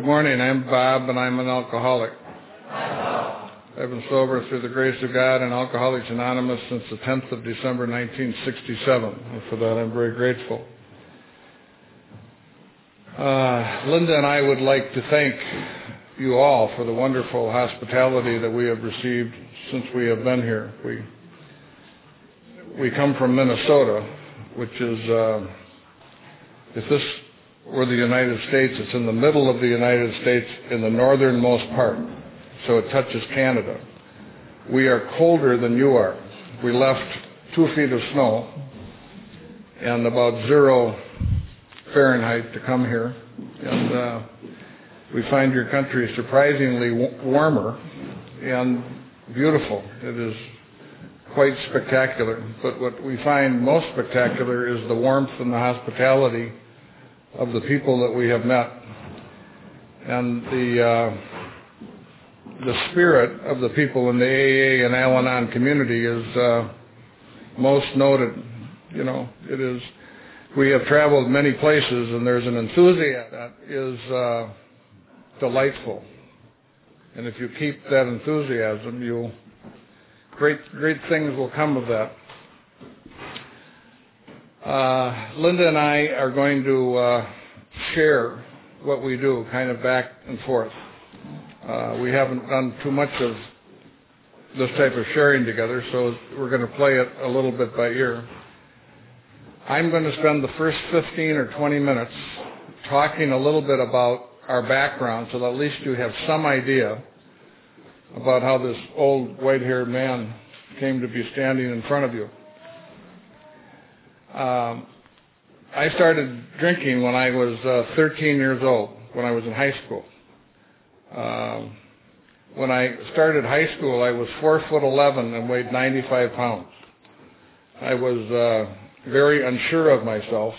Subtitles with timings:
[0.00, 0.40] Good morning.
[0.40, 2.10] I'm Bob, and I'm an alcoholic.
[2.70, 7.44] I've been sober through the grace of God and Alcoholics Anonymous since the 10th of
[7.44, 9.04] December 1967.
[9.04, 10.64] And for that, I'm very grateful.
[13.18, 15.34] Uh, Linda and I would like to thank
[16.18, 19.34] you all for the wonderful hospitality that we have received
[19.70, 20.72] since we have been here.
[20.82, 21.04] We
[22.80, 24.16] we come from Minnesota,
[24.56, 25.46] which is uh,
[26.74, 27.02] if this
[27.72, 31.64] were the United States, it's in the middle of the United States in the northernmost
[31.74, 31.98] part,
[32.66, 33.80] so it touches Canada.
[34.70, 36.18] We are colder than you are.
[36.62, 37.18] We left
[37.54, 38.48] two feet of snow
[39.80, 41.00] and about zero
[41.94, 43.14] Fahrenheit to come here,
[43.62, 44.22] and uh,
[45.14, 46.90] we find your country surprisingly
[47.24, 47.80] warmer
[48.42, 48.84] and
[49.34, 49.82] beautiful.
[50.02, 50.36] It is
[51.34, 52.42] quite spectacular.
[52.62, 56.52] But what we find most spectacular is the warmth and the hospitality
[57.38, 58.70] of the people that we have met.
[60.06, 61.16] And the uh,
[62.64, 66.68] the spirit of the people in the AA and Al-Anon community is uh,
[67.58, 68.34] most noted.
[68.94, 69.80] You know, it is.
[70.56, 74.48] We have traveled many places, and there's an enthusiasm that is uh,
[75.38, 76.02] delightful.
[77.16, 79.32] And if you keep that enthusiasm, you'll
[80.32, 82.12] great great things will come of that.
[84.64, 87.32] Uh, Linda and I are going to uh,
[87.94, 88.44] share
[88.82, 90.72] what we do, kind of back and forth.
[91.66, 93.36] Uh, we haven't done too much of
[94.58, 97.86] this type of sharing together, so we're going to play it a little bit by
[97.86, 98.28] ear.
[99.66, 102.12] I'm going to spend the first 15 or 20 minutes
[102.90, 107.02] talking a little bit about our background so that at least you have some idea
[108.14, 110.34] about how this old white-haired man
[110.78, 112.28] came to be standing in front of you.
[114.34, 114.86] Um,
[115.74, 119.74] I started drinking when I was uh, 13 years old, when I was in high
[119.84, 120.04] school.
[121.14, 121.76] Um,
[122.54, 126.66] when I started high school, I was four foot 11 and weighed 95 pounds.
[127.80, 130.54] I was uh, very unsure of myself.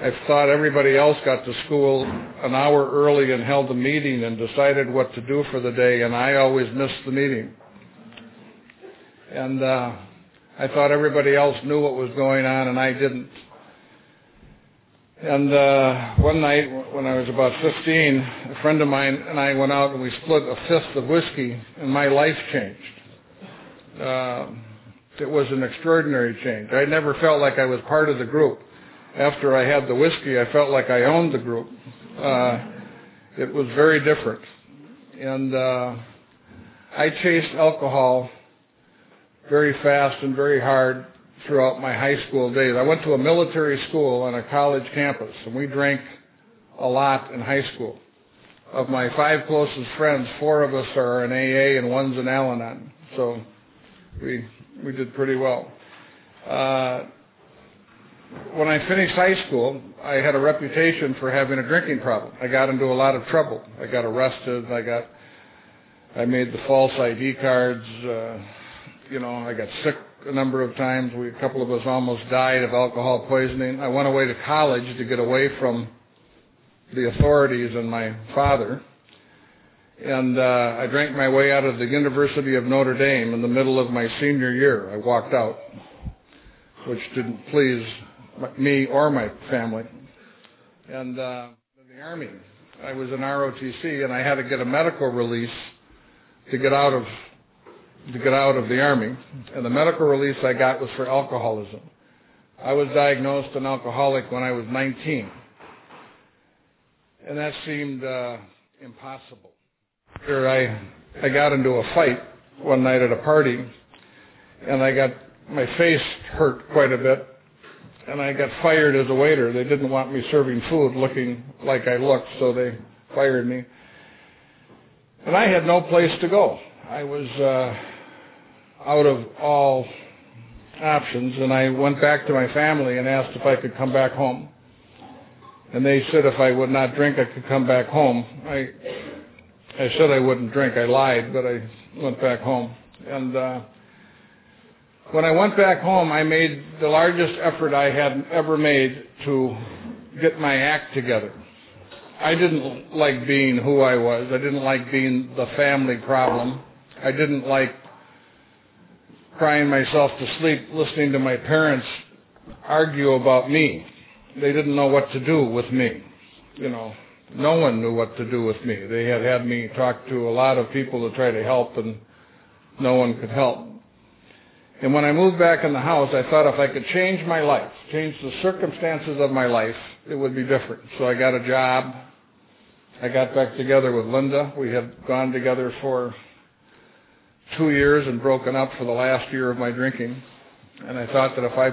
[0.00, 4.36] I thought everybody else got to school an hour early and held a meeting and
[4.38, 7.52] decided what to do for the day, and I always missed the meeting.
[9.30, 9.96] And uh,
[10.62, 13.28] I thought everybody else knew what was going on, and I didn't.
[15.20, 19.54] And uh, one night when I was about 15, a friend of mine and I
[19.54, 22.80] went out and we split a fifth of whiskey, and my life changed.
[24.00, 24.46] Uh,
[25.18, 26.72] it was an extraordinary change.
[26.72, 28.60] I never felt like I was part of the group
[29.16, 31.70] after I had the whiskey, I felt like I owned the group.
[32.16, 32.70] Uh,
[33.36, 34.42] it was very different.
[35.20, 35.96] And uh,
[36.96, 38.30] I chased alcohol
[39.48, 41.06] very fast and very hard
[41.46, 42.74] throughout my high school days.
[42.76, 46.00] I went to a military school on a college campus, and we drank
[46.78, 47.98] a lot in high school.
[48.72, 52.90] Of my five closest friends, four of us are in AA and one's in Al-Anon.
[53.16, 53.40] So
[54.22, 54.46] we
[54.82, 55.70] we did pretty well.
[56.48, 57.04] Uh,
[58.54, 62.32] when I finished high school, I had a reputation for having a drinking problem.
[62.40, 63.62] I got into a lot of trouble.
[63.80, 64.72] I got arrested.
[64.72, 65.04] I got,
[66.16, 67.84] I made the false ID cards.
[68.04, 68.38] Uh,
[69.10, 69.96] you know, I got sick
[70.26, 71.12] a number of times.
[71.16, 73.80] We, a couple of us almost died of alcohol poisoning.
[73.80, 75.88] I went away to college to get away from
[76.94, 78.82] the authorities and my father.
[80.04, 83.48] And uh, I drank my way out of the University of Notre Dame in the
[83.48, 84.92] middle of my senior year.
[84.92, 85.58] I walked out,
[86.86, 87.86] which didn't please
[88.58, 89.84] me or my family.
[90.88, 91.48] And uh,
[91.94, 92.28] the Army,
[92.82, 95.50] I was in ROTC, and I had to get a medical release
[96.50, 97.04] to get out of
[98.12, 99.16] to get out of the Army.
[99.54, 101.80] And the medical release I got was for alcoholism.
[102.62, 105.30] I was diagnosed an alcoholic when I was 19,
[107.28, 108.36] and that seemed uh,
[108.80, 109.50] impossible.
[110.26, 112.20] Here I I got into a fight
[112.60, 113.64] one night at a party,
[114.66, 115.10] and I got
[115.48, 116.00] my face
[116.32, 117.28] hurt quite a bit
[118.08, 119.52] and I got fired as a waiter.
[119.52, 122.76] They didn't want me serving food looking like I looked, so they
[123.14, 123.64] fired me.
[125.24, 126.58] And I had no place to go.
[126.88, 127.74] I was uh,
[128.86, 129.86] out of all
[130.80, 134.12] options, and I went back to my family and asked if I could come back
[134.12, 134.48] home.
[135.72, 138.26] And they said if I would not drink, I could come back home.
[138.46, 138.68] I
[139.78, 140.76] I said I wouldn't drink.
[140.76, 141.62] I lied, but I
[141.96, 142.74] went back home.
[143.06, 143.60] And uh,
[145.12, 149.56] when I went back home, I made the largest effort I had ever made to
[150.20, 151.32] get my act together.
[152.20, 154.28] I didn't like being who I was.
[154.28, 156.60] I didn't like being the family problem.
[157.02, 157.74] I didn't like
[159.38, 161.86] crying myself to sleep listening to my parents
[162.64, 163.86] argue about me.
[164.34, 166.02] They didn't know what to do with me.
[166.54, 166.92] You know,
[167.34, 168.86] no one knew what to do with me.
[168.86, 171.98] They had had me talk to a lot of people to try to help, and
[172.80, 173.68] no one could help.
[174.82, 177.40] And when I moved back in the house, I thought if I could change my
[177.40, 179.76] life, change the circumstances of my life,
[180.10, 180.82] it would be different.
[180.98, 181.94] So I got a job.
[183.00, 184.52] I got back together with Linda.
[184.58, 186.14] We had gone together for
[187.56, 190.20] two years and broken up for the last year of my drinking.
[190.86, 191.70] And I thought that if I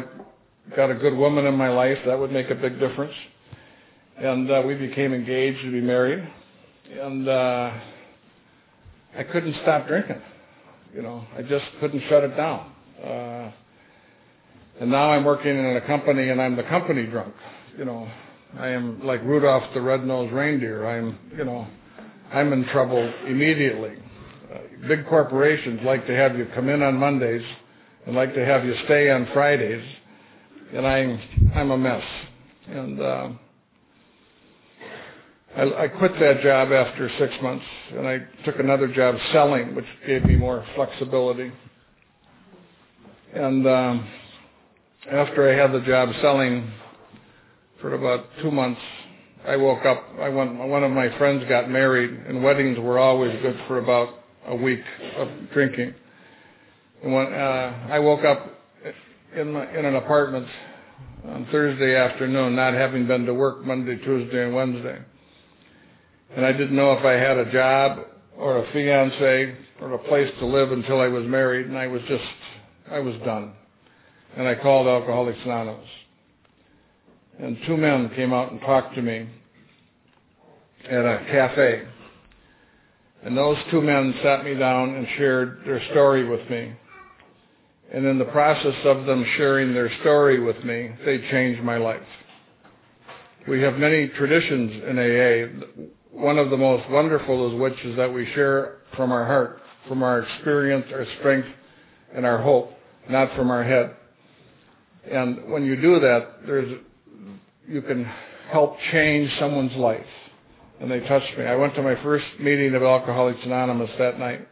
[0.76, 3.14] got a good woman in my life, that would make a big difference.
[4.18, 6.28] And uh, we became engaged to be married.
[6.92, 7.72] And uh,
[9.18, 10.22] I couldn't stop drinking.
[10.94, 12.72] You know, I just couldn't shut it down.
[13.04, 13.52] Uh,
[14.82, 17.34] and now I'm working in a company and I'm the company drunk.
[17.78, 18.10] You know,
[18.58, 20.88] I am like Rudolph the red-nosed reindeer.
[20.88, 21.68] I'm, you know,
[22.32, 23.98] I'm in trouble immediately.
[24.88, 27.46] Big corporations like to have you come in on Mondays
[28.06, 29.84] and like to have you stay on Fridays,
[30.74, 31.20] and I'm
[31.54, 32.04] I'm a mess.
[32.68, 33.30] And uh,
[35.58, 39.86] I, I quit that job after six months, and I took another job selling, which
[40.08, 41.52] gave me more flexibility.
[43.34, 44.08] And um,
[45.12, 46.72] after I had the job selling
[47.82, 48.82] for about two months,
[49.46, 50.04] I woke up.
[50.22, 50.56] I went.
[50.58, 54.19] One of my friends got married, and weddings were always good for about
[54.50, 54.82] a week
[55.18, 55.94] of drinking.
[57.04, 58.48] And when uh, I woke up
[59.36, 60.48] in my, in an apartment
[61.26, 65.00] on Thursday afternoon, not having been to work Monday, Tuesday, and Wednesday,
[66.36, 68.00] and I didn't know if I had a job
[68.38, 72.02] or a fiance or a place to live until I was married, and I was
[72.08, 72.24] just
[72.92, 73.54] I was done.
[74.36, 75.88] And I called Alcoholics Anonymous.
[77.40, 79.28] And two men came out and talked to me
[80.90, 81.88] at a cafe.
[83.24, 86.74] And those two men sat me down and shared their story with me.
[87.92, 92.02] And in the process of them sharing their story with me, they changed my life.
[93.48, 95.90] We have many traditions in AA.
[96.12, 100.04] One of the most wonderful is which is that we share from our heart, from
[100.04, 101.48] our experience, our strength,
[102.14, 102.74] and our hope
[103.10, 103.96] not from our head.
[105.12, 106.80] And when you do that, there's,
[107.68, 108.06] you can
[108.52, 110.06] help change someone's life.
[110.80, 111.46] And they touched me.
[111.46, 114.48] I went to my first meeting of Alcoholics Anonymous that night.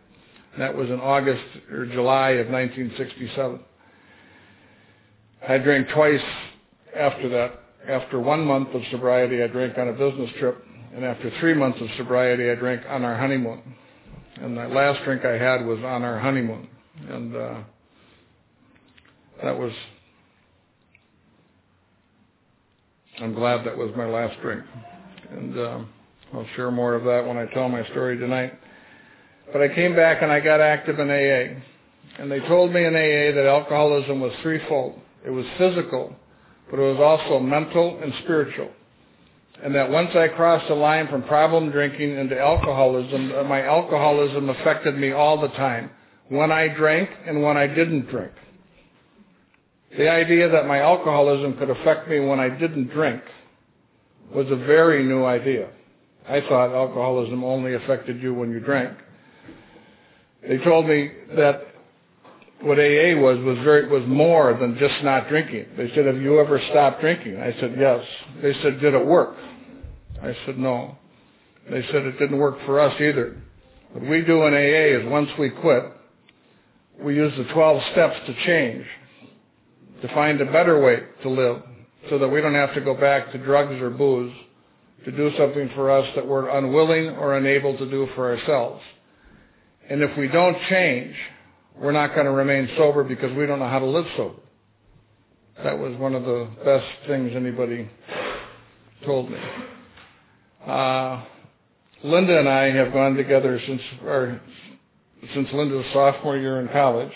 [0.54, 3.60] And that was in August or July of 1967.
[5.48, 6.24] I drank twice
[6.96, 7.60] after that.
[7.88, 10.62] After one month of sobriety, I drank on a business trip.
[10.94, 13.62] And after three months of sobriety, I drank on our honeymoon.
[14.42, 16.68] And the last drink I had was on our honeymoon.
[17.10, 17.58] And uh,
[19.44, 19.72] that was,
[23.20, 24.64] I'm glad that was my last drink.
[25.32, 25.90] And um,
[26.34, 28.54] I'll share more of that when I tell my story tonight.
[29.52, 31.62] But I came back and I got active in AA.
[32.20, 35.00] And they told me in AA that alcoholism was threefold.
[35.26, 36.16] It was physical,
[36.70, 38.70] but it was also mental and spiritual.
[39.64, 44.50] And that once I crossed the line from problem drinking into alcoholism, uh, my alcoholism
[44.50, 45.90] affected me all the time.
[46.30, 48.34] When I drank and when I didn't drink.
[49.98, 53.22] The idea that my alcoholism could affect me when I didn't drink
[54.34, 55.70] was a very new idea.
[56.28, 58.98] I thought alcoholism only affected you when you drank.
[60.48, 61.68] They told me that
[62.62, 65.66] what AA was was very was more than just not drinking.
[65.78, 68.04] They said, "Have you ever stopped drinking?" I said, "Yes."
[68.42, 69.36] They said, "Did it work?"
[70.22, 70.98] I said, "No."
[71.70, 73.36] They said it didn't work for us either.
[73.94, 75.84] What we do in AA is once we quit,
[77.00, 78.86] we use the 12 steps to change
[80.02, 81.62] to find a better way to live
[82.10, 84.34] so that we don't have to go back to drugs or booze
[85.08, 88.84] to do something for us that we're unwilling or unable to do for ourselves.
[89.90, 91.16] And if we don't change,
[91.80, 94.42] we're not going to remain sober because we don't know how to live sober.
[95.64, 97.90] That was one of the best things anybody
[99.06, 99.40] told me.
[100.66, 101.24] Uh,
[102.04, 104.42] Linda and I have gone together since our,
[105.34, 107.14] since Linda's sophomore year in college,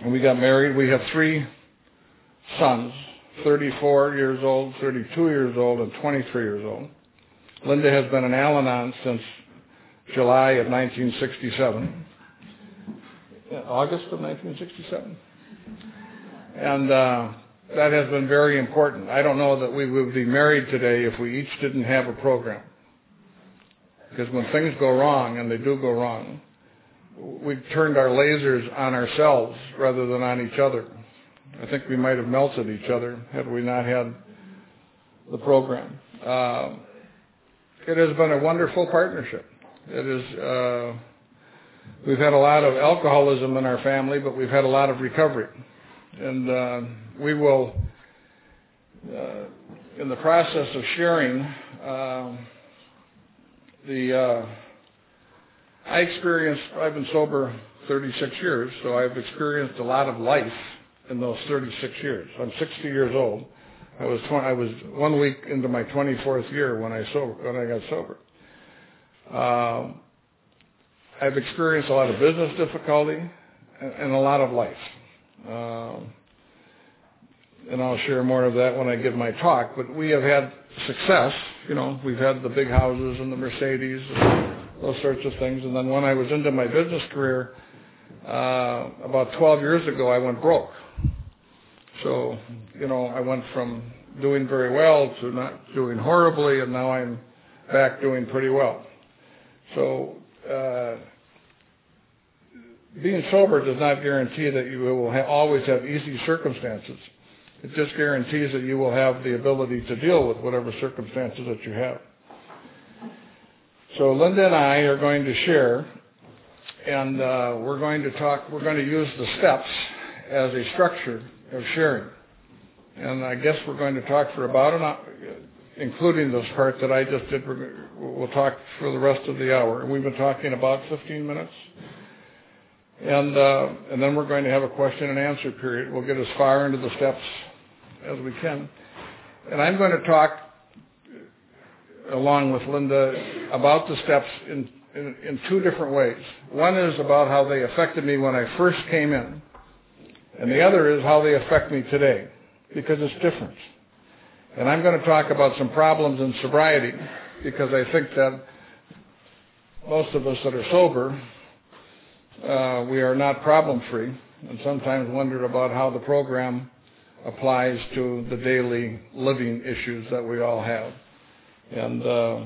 [0.00, 0.76] and we got married.
[0.76, 1.46] We have three
[2.58, 2.92] sons,
[3.44, 6.88] 34 years old, 32 years old, and 23 years old.
[7.64, 9.22] Linda has been an Al-Anon since
[10.14, 12.06] July of 1967.
[13.66, 15.16] August of 1967.
[16.56, 17.32] And uh,
[17.74, 19.08] that has been very important.
[19.08, 22.12] I don't know that we would be married today if we each didn't have a
[22.14, 22.62] program.
[24.10, 26.40] Because when things go wrong, and they do go wrong,
[27.18, 30.84] we've turned our lasers on ourselves rather than on each other.
[31.60, 34.14] I think we might have melted each other had we not had
[35.30, 35.98] the program.
[36.24, 36.74] Uh,
[37.86, 39.44] it has been a wonderful partnership.
[39.88, 40.38] It is.
[40.38, 40.92] Uh,
[42.06, 45.00] we've had a lot of alcoholism in our family, but we've had a lot of
[45.00, 45.48] recovery,
[46.18, 46.80] and uh,
[47.18, 47.74] we will,
[49.12, 49.44] uh,
[50.00, 52.36] in the process of sharing, uh,
[53.86, 54.46] the uh,
[55.86, 56.62] I experienced.
[56.76, 57.54] I've been sober
[57.88, 60.52] 36 years, so I've experienced a lot of life
[61.10, 62.28] in those 36 years.
[62.40, 63.44] I'm 60 years old.
[64.00, 67.56] I was 20, I was one week into my 24th year when I sober when
[67.56, 68.18] I got sober.
[69.30, 70.00] Um,
[71.20, 73.18] I've experienced a lot of business difficulty
[73.80, 74.76] and, and a lot of life.
[75.48, 76.12] Um,
[77.70, 79.72] and I'll share more of that when I give my talk.
[79.76, 80.52] But we have had
[80.86, 81.32] success.
[81.68, 85.62] You know, we've had the big houses and the Mercedes, and those sorts of things.
[85.64, 87.54] And then when I was into my business career,
[88.26, 90.70] uh, about 12 years ago, I went broke.
[92.02, 92.38] So,
[92.78, 93.82] you know, I went from
[94.20, 97.18] doing very well to not doing horribly, and now I'm
[97.72, 98.84] back doing pretty well.
[99.74, 100.16] So,
[100.50, 100.96] uh,
[103.02, 106.98] being sober does not guarantee that you will ha- always have easy circumstances.
[107.62, 111.62] It just guarantees that you will have the ability to deal with whatever circumstances that
[111.62, 112.00] you have.
[113.96, 115.86] So Linda and I are going to share,
[116.86, 118.50] and uh, we're going to talk.
[118.50, 119.68] We're going to use the steps
[120.28, 122.08] as a structure of sharing.
[122.96, 125.00] And I guess we're going to talk for about an hour,
[125.76, 127.46] including this part that I just did.
[127.98, 129.82] We'll talk for the rest of the hour.
[129.82, 131.52] And we've been talking about 15 minutes.
[133.02, 135.92] And, uh, and then we're going to have a question and answer period.
[135.92, 137.22] We'll get as far into the steps
[138.04, 138.68] as we can.
[139.50, 140.38] And I'm going to talk
[142.12, 143.14] along with Linda
[143.52, 146.22] about the steps in, in, in two different ways.
[146.50, 149.42] One is about how they affected me when I first came in,
[150.38, 152.28] and the other is how they affect me today,
[152.74, 153.54] because it's different.
[154.56, 156.96] And I'm going to talk about some problems in sobriety,
[157.42, 158.44] because I think that
[159.88, 161.20] most of us that are sober,
[162.42, 164.14] uh, we are not problem free,
[164.48, 166.70] and sometimes wonder about how the program
[167.24, 170.92] applies to the daily living issues that we all have.
[171.70, 172.40] And uh,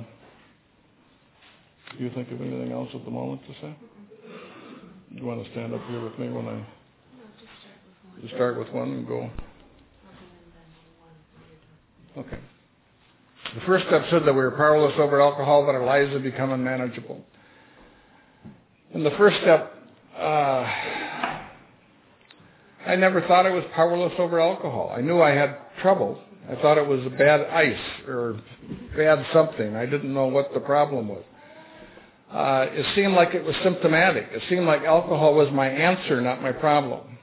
[1.96, 3.76] do you think of anything else at the moment to say?
[5.10, 6.66] You want to stand up here with me when I
[8.22, 9.30] just start with one and go?
[12.18, 12.38] Okay.
[13.54, 16.50] The first step said that we were powerless over alcohol, but our lives had become
[16.52, 17.24] unmanageable.
[18.92, 19.74] And the first step,
[20.18, 20.66] uh,
[22.86, 24.92] I never thought I was powerless over alcohol.
[24.96, 26.18] I knew I had trouble.
[26.50, 28.40] I thought it was a bad ice or
[28.96, 29.74] bad something.
[29.74, 31.24] I didn't know what the problem was.
[32.30, 34.28] Uh, it seemed like it was symptomatic.
[34.32, 37.15] It seemed like alcohol was my answer, not my problem.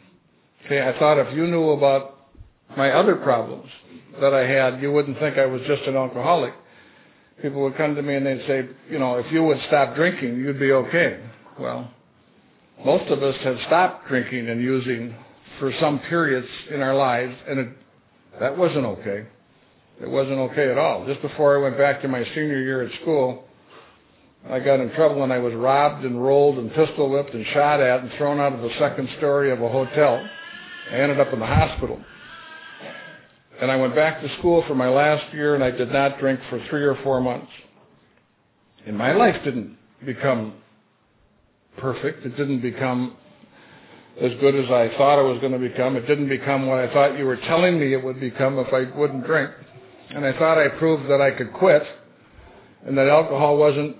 [0.66, 2.18] Okay, I thought if you knew about
[2.78, 3.70] my other problems
[4.22, 6.54] that I had, you wouldn't think I was just an alcoholic.
[7.42, 10.38] People would come to me and they'd say, you know, if you would stop drinking,
[10.38, 11.20] you'd be okay.
[11.60, 11.92] Well,
[12.86, 15.14] most of us have stopped drinking and using
[15.60, 17.68] for some periods in our lives, and it,
[18.40, 19.26] that wasn't okay.
[20.02, 21.06] It wasn't okay at all.
[21.06, 23.44] Just before I went back to my senior year at school,
[24.50, 27.80] I got in trouble and I was robbed and rolled and pistol whipped and shot
[27.80, 30.28] at and thrown out of the second story of a hotel.
[30.92, 32.00] I ended up in the hospital.
[33.62, 36.40] And I went back to school for my last year and I did not drink
[36.50, 37.52] for three or four months.
[38.86, 40.56] And my life didn't become
[41.78, 42.26] perfect.
[42.26, 43.16] It didn't become
[44.22, 45.96] as good as I thought it was going to become.
[45.96, 48.96] It didn't become what I thought you were telling me it would become if I
[48.98, 49.52] wouldn't drink.
[50.10, 51.84] And I thought I proved that I could quit
[52.86, 53.96] and that alcohol wasn't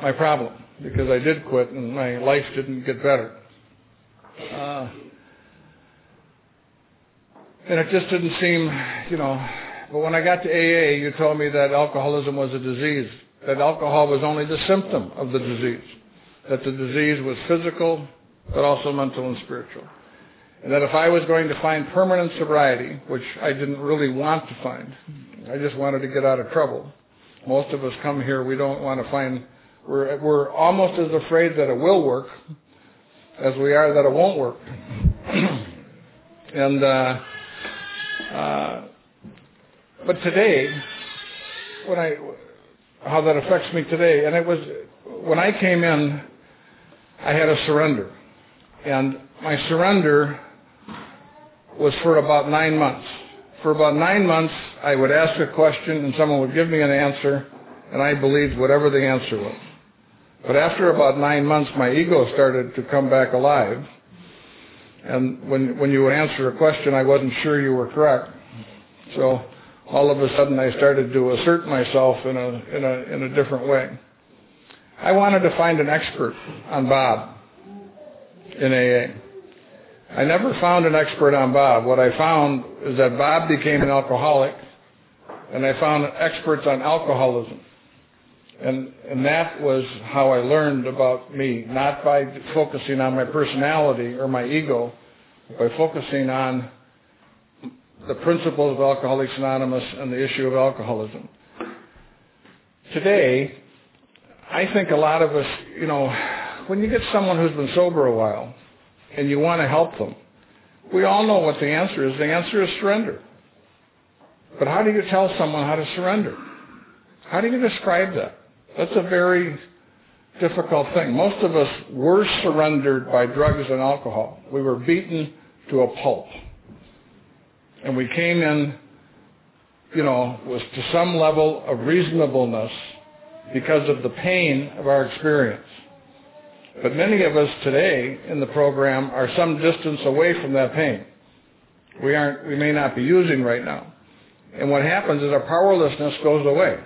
[0.00, 3.36] my problem because I did quit and my life didn't get better.
[4.52, 4.88] Uh,
[7.68, 8.70] and it just didn't seem,
[9.10, 9.48] you know,
[9.92, 13.10] but when I got to AA, you told me that alcoholism was a disease,
[13.46, 15.84] that alcohol was only the symptom of the disease,
[16.50, 18.06] that the disease was physical,
[18.52, 19.84] but also mental and spiritual.
[20.64, 24.48] And that if I was going to find permanent sobriety, which I didn't really want
[24.48, 24.94] to find,
[25.52, 26.90] I just wanted to get out of trouble.
[27.46, 29.44] Most of us come here, we don't want to find,
[29.86, 32.28] we're, we're almost as afraid that it will work
[33.38, 34.56] as we are that it won't work.
[36.54, 37.20] and, uh,
[38.30, 38.82] uh,
[40.06, 40.68] but today,
[41.86, 42.16] when I,
[43.04, 44.58] how that affects me today, and it was,
[45.24, 46.22] when I came in,
[47.20, 48.12] I had a surrender.
[48.84, 50.40] And my surrender
[51.78, 53.06] was for about nine months.
[53.62, 56.90] For about nine months, I would ask a question and someone would give me an
[56.90, 57.46] answer,
[57.92, 59.56] and I believed whatever the answer was.
[60.44, 63.84] But after about nine months, my ego started to come back alive.
[65.04, 68.30] And when, when you would answer a question, I wasn't sure you were correct.
[69.16, 69.42] So
[69.88, 73.28] all of a sudden, I started to assert myself in a, in a, in a
[73.34, 73.98] different way.
[75.00, 76.34] I wanted to find an expert
[76.70, 77.36] on Bob
[78.58, 79.12] in AA.
[80.16, 81.84] I never found an expert on Bob.
[81.84, 84.54] What I found is that Bob became an alcoholic,
[85.52, 87.60] and I found experts on alcoholism.
[88.62, 94.14] And, and that was how I learned about me, not by focusing on my personality
[94.14, 94.92] or my ego,
[95.48, 96.70] but by focusing on
[98.06, 101.28] the principles of Alcoholics Anonymous and the issue of alcoholism.
[102.92, 103.58] Today,
[104.48, 105.46] I think a lot of us,
[105.78, 106.08] you know,
[106.68, 108.54] when you get someone who's been sober a while
[109.16, 110.14] and you want to help them,
[110.92, 112.16] we all know what the answer is.
[112.18, 113.20] The answer is surrender.
[114.58, 116.36] But how do you tell someone how to surrender?
[117.24, 118.38] How do you describe that?
[118.76, 119.58] That's a very
[120.40, 121.12] difficult thing.
[121.12, 124.40] Most of us were surrendered by drugs and alcohol.
[124.50, 125.32] We were beaten
[125.70, 126.26] to a pulp.
[127.84, 128.74] And we came in,
[129.94, 132.72] you know, was to some level of reasonableness
[133.52, 135.66] because of the pain of our experience.
[136.82, 141.04] But many of us today in the program are some distance away from that pain.
[142.02, 143.92] We aren't, we may not be using right now.
[144.54, 146.78] And what happens is our powerlessness goes away.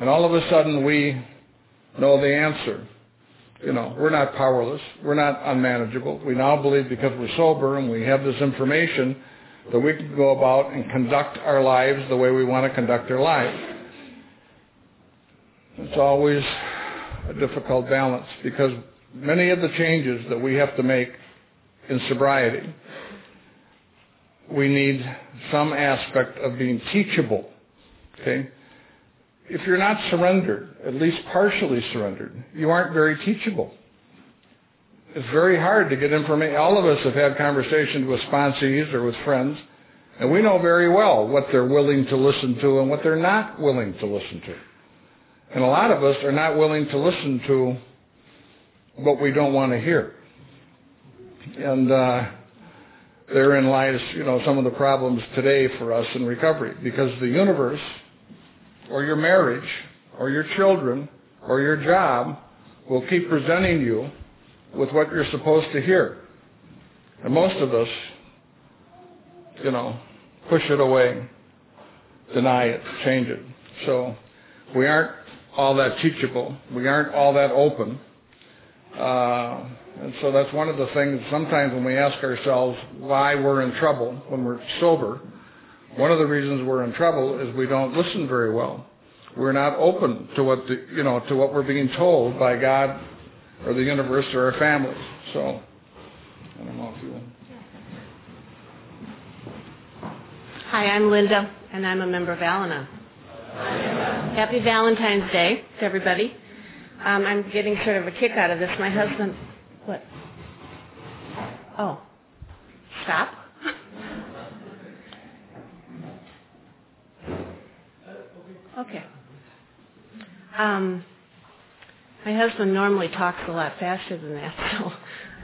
[0.00, 1.20] And all of a sudden we
[1.98, 2.86] know the answer.
[3.64, 4.80] You know, we're not powerless.
[5.02, 6.20] We're not unmanageable.
[6.24, 9.16] We now believe because we're sober and we have this information
[9.72, 13.10] that we can go about and conduct our lives the way we want to conduct
[13.10, 13.58] our lives.
[15.78, 16.42] It's always
[17.28, 18.72] a difficult balance because
[19.14, 21.10] many of the changes that we have to make
[21.88, 22.74] in sobriety,
[24.50, 25.04] we need
[25.50, 27.48] some aspect of being teachable.
[28.20, 28.48] Okay?
[29.50, 33.72] If you're not surrendered, at least partially surrendered, you aren't very teachable.
[35.14, 36.56] It's very hard to get information.
[36.56, 39.58] All of us have had conversations with sponsees or with friends,
[40.20, 43.58] and we know very well what they're willing to listen to and what they're not
[43.60, 44.56] willing to listen to.
[45.54, 47.76] And a lot of us are not willing to listen to
[48.96, 50.14] what we don't want to hear.
[51.56, 52.30] And uh,
[53.32, 57.26] therein lies, you know, some of the problems today for us in recovery, because the
[57.26, 57.80] universe
[58.90, 59.68] or your marriage
[60.18, 61.08] or your children
[61.46, 62.38] or your job
[62.88, 64.10] will keep presenting you
[64.74, 66.18] with what you're supposed to hear.
[67.24, 67.88] And most of us,
[69.62, 69.98] you know,
[70.48, 71.26] push it away,
[72.34, 73.40] deny it, change it.
[73.86, 74.14] So
[74.74, 75.12] we aren't
[75.56, 76.56] all that teachable.
[76.74, 77.98] We aren't all that open.
[78.96, 79.68] Uh,
[80.00, 83.72] and so that's one of the things sometimes when we ask ourselves why we're in
[83.78, 85.20] trouble when we're sober,
[85.98, 88.86] one of the reasons we're in trouble is we don't listen very well.
[89.36, 93.00] We're not open to what the, you know to what we're being told by God
[93.66, 94.96] or the universe or our families.
[95.32, 95.60] So
[96.60, 97.20] I don't know if you.
[100.70, 102.86] Hi, I'm Linda, and I'm a member of Al-Anon.
[104.36, 106.34] Happy Valentine's Day to everybody.
[107.04, 108.70] Um, I'm getting sort of a kick out of this.
[108.78, 109.34] My husband,
[109.84, 110.04] what?
[111.78, 112.00] Oh,
[113.04, 113.32] stop.
[118.78, 119.04] Okay.
[120.56, 121.04] Um,
[122.24, 124.92] my husband normally talks a lot faster than that, so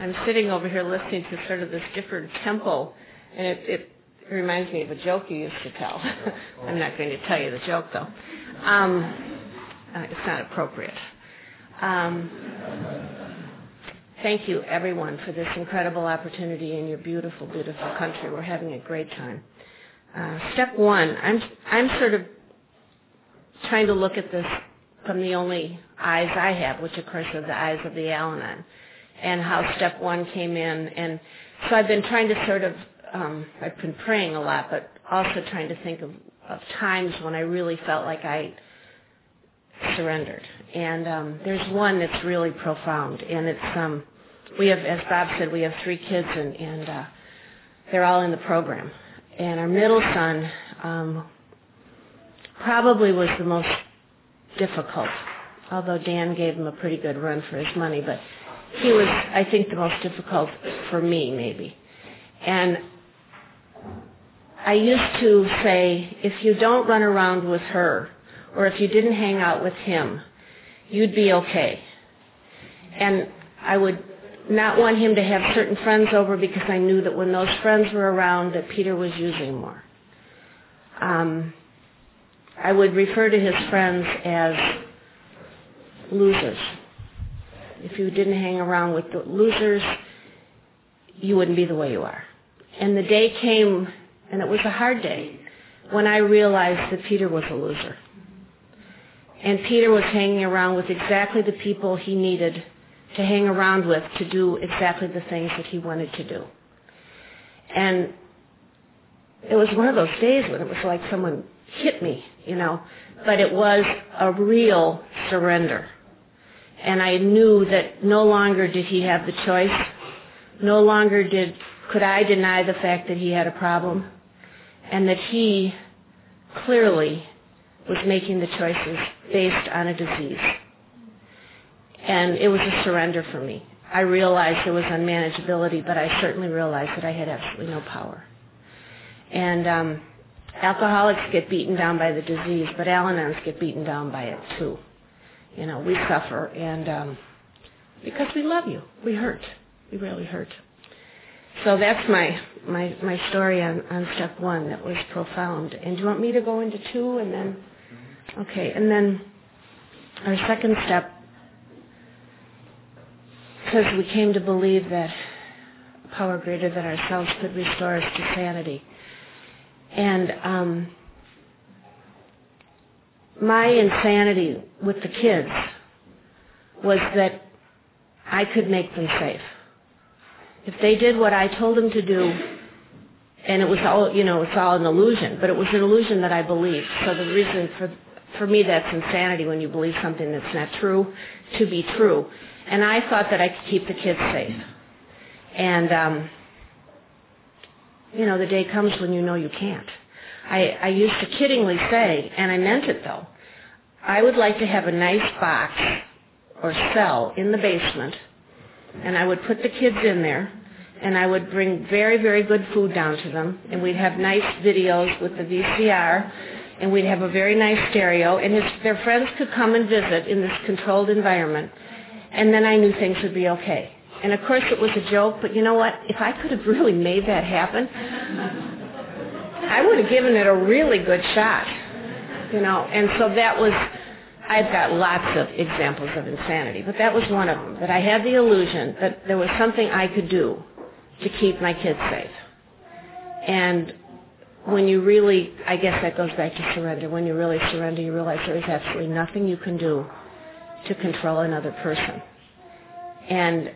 [0.01, 2.93] I'm sitting over here listening to sort of this different tempo,
[3.37, 3.91] and it, it
[4.33, 6.01] reminds me of a joke you used to tell.
[6.63, 8.07] I'm not going to tell you the joke though.
[8.63, 9.03] Um,
[9.95, 10.95] uh, it's not appropriate.
[11.81, 12.31] Um,
[14.23, 18.31] thank you, everyone, for this incredible opportunity in your beautiful, beautiful country.
[18.31, 19.43] We're having a great time.
[20.17, 22.23] Uh, step one, I'm I'm sort of
[23.69, 24.47] trying to look at this
[25.07, 28.65] from the only eyes I have, which of course are the eyes of the Al-Anon,
[29.23, 30.89] and how step one came in.
[30.89, 31.21] And
[31.69, 32.75] so I've been trying to sort of,
[33.13, 36.11] um, I've been praying a lot, but also trying to think of,
[36.49, 38.55] of times when I really felt like I
[39.97, 40.43] surrendered.
[40.75, 44.03] And um, there's one that's really profound, and it's um,
[44.59, 47.05] we have, as Bob said, we have three kids, and, and uh,
[47.91, 48.91] they're all in the program.
[49.39, 50.51] And our middle son,
[50.83, 51.27] um,
[52.65, 53.69] probably was the most
[54.59, 55.09] difficult,
[55.71, 58.19] although Dan gave him a pretty good run for his money, but
[58.81, 60.51] he was, I think, the most difficult
[60.91, 61.77] for me, maybe.
[62.45, 62.79] And
[64.65, 68.09] I used to say, if you don't run around with her,
[68.57, 70.21] or if you didn't hang out with him,
[70.89, 71.81] you'd be okay.
[72.97, 73.29] And
[73.61, 74.03] I would
[74.49, 77.93] not want him to have certain friends over because I knew that when those friends
[77.93, 79.83] were around that Peter was using more.
[81.01, 81.53] Um,
[82.63, 84.55] I would refer to his friends as
[86.11, 86.59] losers.
[87.83, 89.83] If you didn't hang around with the losers,
[91.17, 92.23] you wouldn't be the way you are.
[92.81, 93.89] And the day came,
[94.31, 95.39] and it was a hard day,
[95.91, 97.97] when I realized that Peter was a loser.
[99.43, 102.63] And Peter was hanging around with exactly the people he needed
[103.17, 106.45] to hang around with to do exactly the things that he wanted to do.
[107.75, 108.15] And
[109.49, 111.45] it was one of those days when it was like someone
[111.77, 112.81] hit me, you know,
[113.25, 113.85] but it was
[114.19, 115.89] a real surrender.
[116.83, 119.71] And I knew that no longer did he have the choice.
[120.63, 121.55] No longer did
[121.91, 124.11] could I deny the fact that he had a problem
[124.91, 125.75] and that he
[126.65, 127.23] clearly
[127.89, 128.99] was making the choices
[129.33, 130.39] based on a disease.
[132.01, 133.63] And it was a surrender for me.
[133.93, 138.25] I realized there was unmanageability, but I certainly realized that I had absolutely no power.
[139.31, 140.03] And um,
[140.63, 144.79] alcoholics get beaten down by the disease, but Al-Anons get beaten down by it too.
[145.57, 147.19] You know, we suffer, and um,
[148.05, 149.41] because we love you, we hurt.
[149.93, 150.49] We really hurt.
[151.65, 154.69] So that's my my my story on on step one.
[154.71, 155.75] That was profound.
[155.75, 157.57] And do you want me to go into two, and then?
[158.39, 159.21] Okay, and then
[160.27, 161.13] our second step,
[163.65, 165.11] because we came to believe that
[166.05, 168.83] a power greater than ourselves could restore us to sanity.
[169.97, 170.91] And um,
[173.41, 175.49] my insanity with the kids
[176.83, 177.43] was that
[178.27, 179.41] I could make them safe.
[180.67, 182.33] If they did what I told them to do,
[183.47, 186.23] and it was all, you know, it's all an illusion, but it was an illusion
[186.23, 186.87] that I believed.
[187.05, 187.95] So the reason for
[188.39, 191.13] for me that's insanity when you believe something that's not true
[191.59, 192.27] to be true.
[192.67, 194.57] And I thought that I could keep the kids safe.
[195.55, 196.31] And um,
[198.15, 199.89] you know, the day comes when you know you can't.
[200.49, 203.27] I, I used to kiddingly say, and I meant it though,
[204.03, 205.73] I would like to have a nice box
[206.63, 208.15] or cell in the basement,
[209.03, 210.53] and I would put the kids in there,
[211.01, 214.43] and I would bring very, very good food down to them, and we'd have nice
[214.63, 216.31] videos with the VCR,
[216.81, 220.27] and we'd have a very nice stereo, and his, their friends could come and visit
[220.27, 221.71] in this controlled environment,
[222.33, 223.93] and then I knew things would be okay.
[224.25, 226.01] And of course it was a joke, but you know what?
[226.09, 227.87] If I could have really made that happen,
[229.69, 231.67] I would have given it a really good shot.
[232.51, 233.73] You know, and so that was
[234.49, 237.81] I've got lots of examples of insanity, but that was one of them.
[237.81, 240.63] That I had the illusion that there was something I could do
[241.23, 242.31] to keep my kids safe.
[243.47, 243.93] And
[244.65, 247.11] when you really, I guess that goes back to surrender.
[247.11, 250.07] When you really surrender, you realize there is absolutely nothing you can do
[250.89, 252.23] to control another person.
[253.29, 253.71] And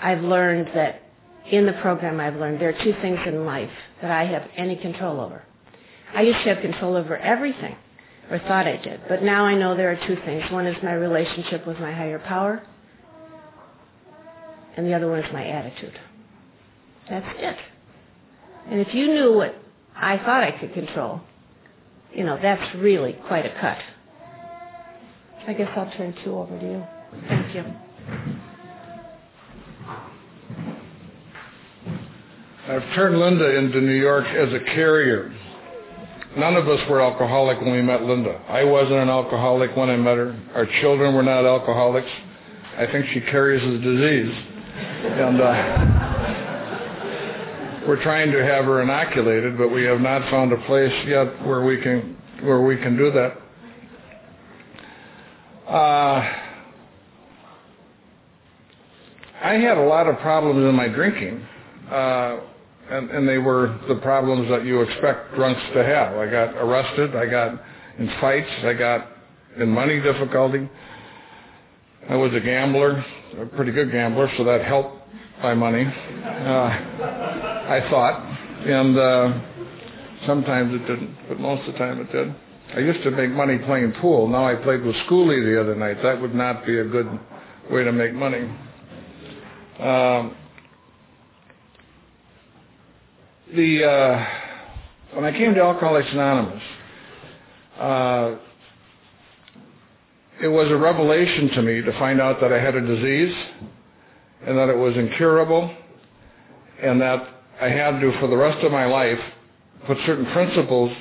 [0.00, 1.02] I've learned that
[1.50, 3.70] in the program I've learned there are two things in life
[4.02, 5.42] that I have any control over.
[6.14, 7.76] I used to have control over everything,
[8.30, 10.50] or thought I did, but now I know there are two things.
[10.50, 12.62] One is my relationship with my higher power,
[14.76, 15.98] and the other one is my attitude.
[17.08, 17.56] That's it.
[18.68, 19.54] And if you knew what
[19.94, 21.20] I thought I could control,
[22.12, 23.78] you know, that's really quite a cut.
[25.46, 26.84] I guess I'll turn two over to you.
[27.28, 27.64] Thank you.
[32.68, 35.32] I've turned Linda into New York as a carrier.
[36.36, 38.42] None of us were alcoholic when we met Linda.
[38.48, 40.36] I wasn't an alcoholic when I met her.
[40.52, 42.10] Our children were not alcoholics.
[42.76, 44.34] I think she carries the disease.
[45.04, 45.86] And uh,
[47.86, 51.64] we're trying to have her inoculated, but we have not found a place yet where
[51.64, 53.38] we can where we can do that.
[55.68, 56.32] Uh,
[59.40, 61.46] I had a lot of problems in my drinking.
[61.88, 62.40] Uh,
[62.90, 66.16] and, and they were the problems that you expect drunks to have.
[66.16, 67.16] I got arrested.
[67.16, 67.60] I got
[67.98, 68.50] in fights.
[68.64, 69.08] I got
[69.58, 70.68] in money difficulty.
[72.08, 73.04] I was a gambler,
[73.38, 74.96] a pretty good gambler, so that helped
[75.42, 75.84] my money.
[75.84, 76.68] Uh,
[77.68, 78.20] I thought,
[78.64, 82.34] and uh, sometimes it didn't, but most of the time it did.
[82.74, 84.28] I used to make money playing pool.
[84.28, 86.02] Now I played with Schoolie the other night.
[86.02, 87.08] That would not be a good
[87.70, 88.48] way to make money.
[89.80, 90.36] Um,
[93.54, 94.26] the uh,
[95.14, 96.62] when I came to Alcoholics Anonymous,
[97.78, 98.36] uh,
[100.42, 103.34] it was a revelation to me to find out that I had a disease
[104.46, 105.74] and that it was incurable
[106.82, 107.26] and that
[107.60, 109.18] I had to, for the rest of my life,
[109.86, 110.94] put certain principles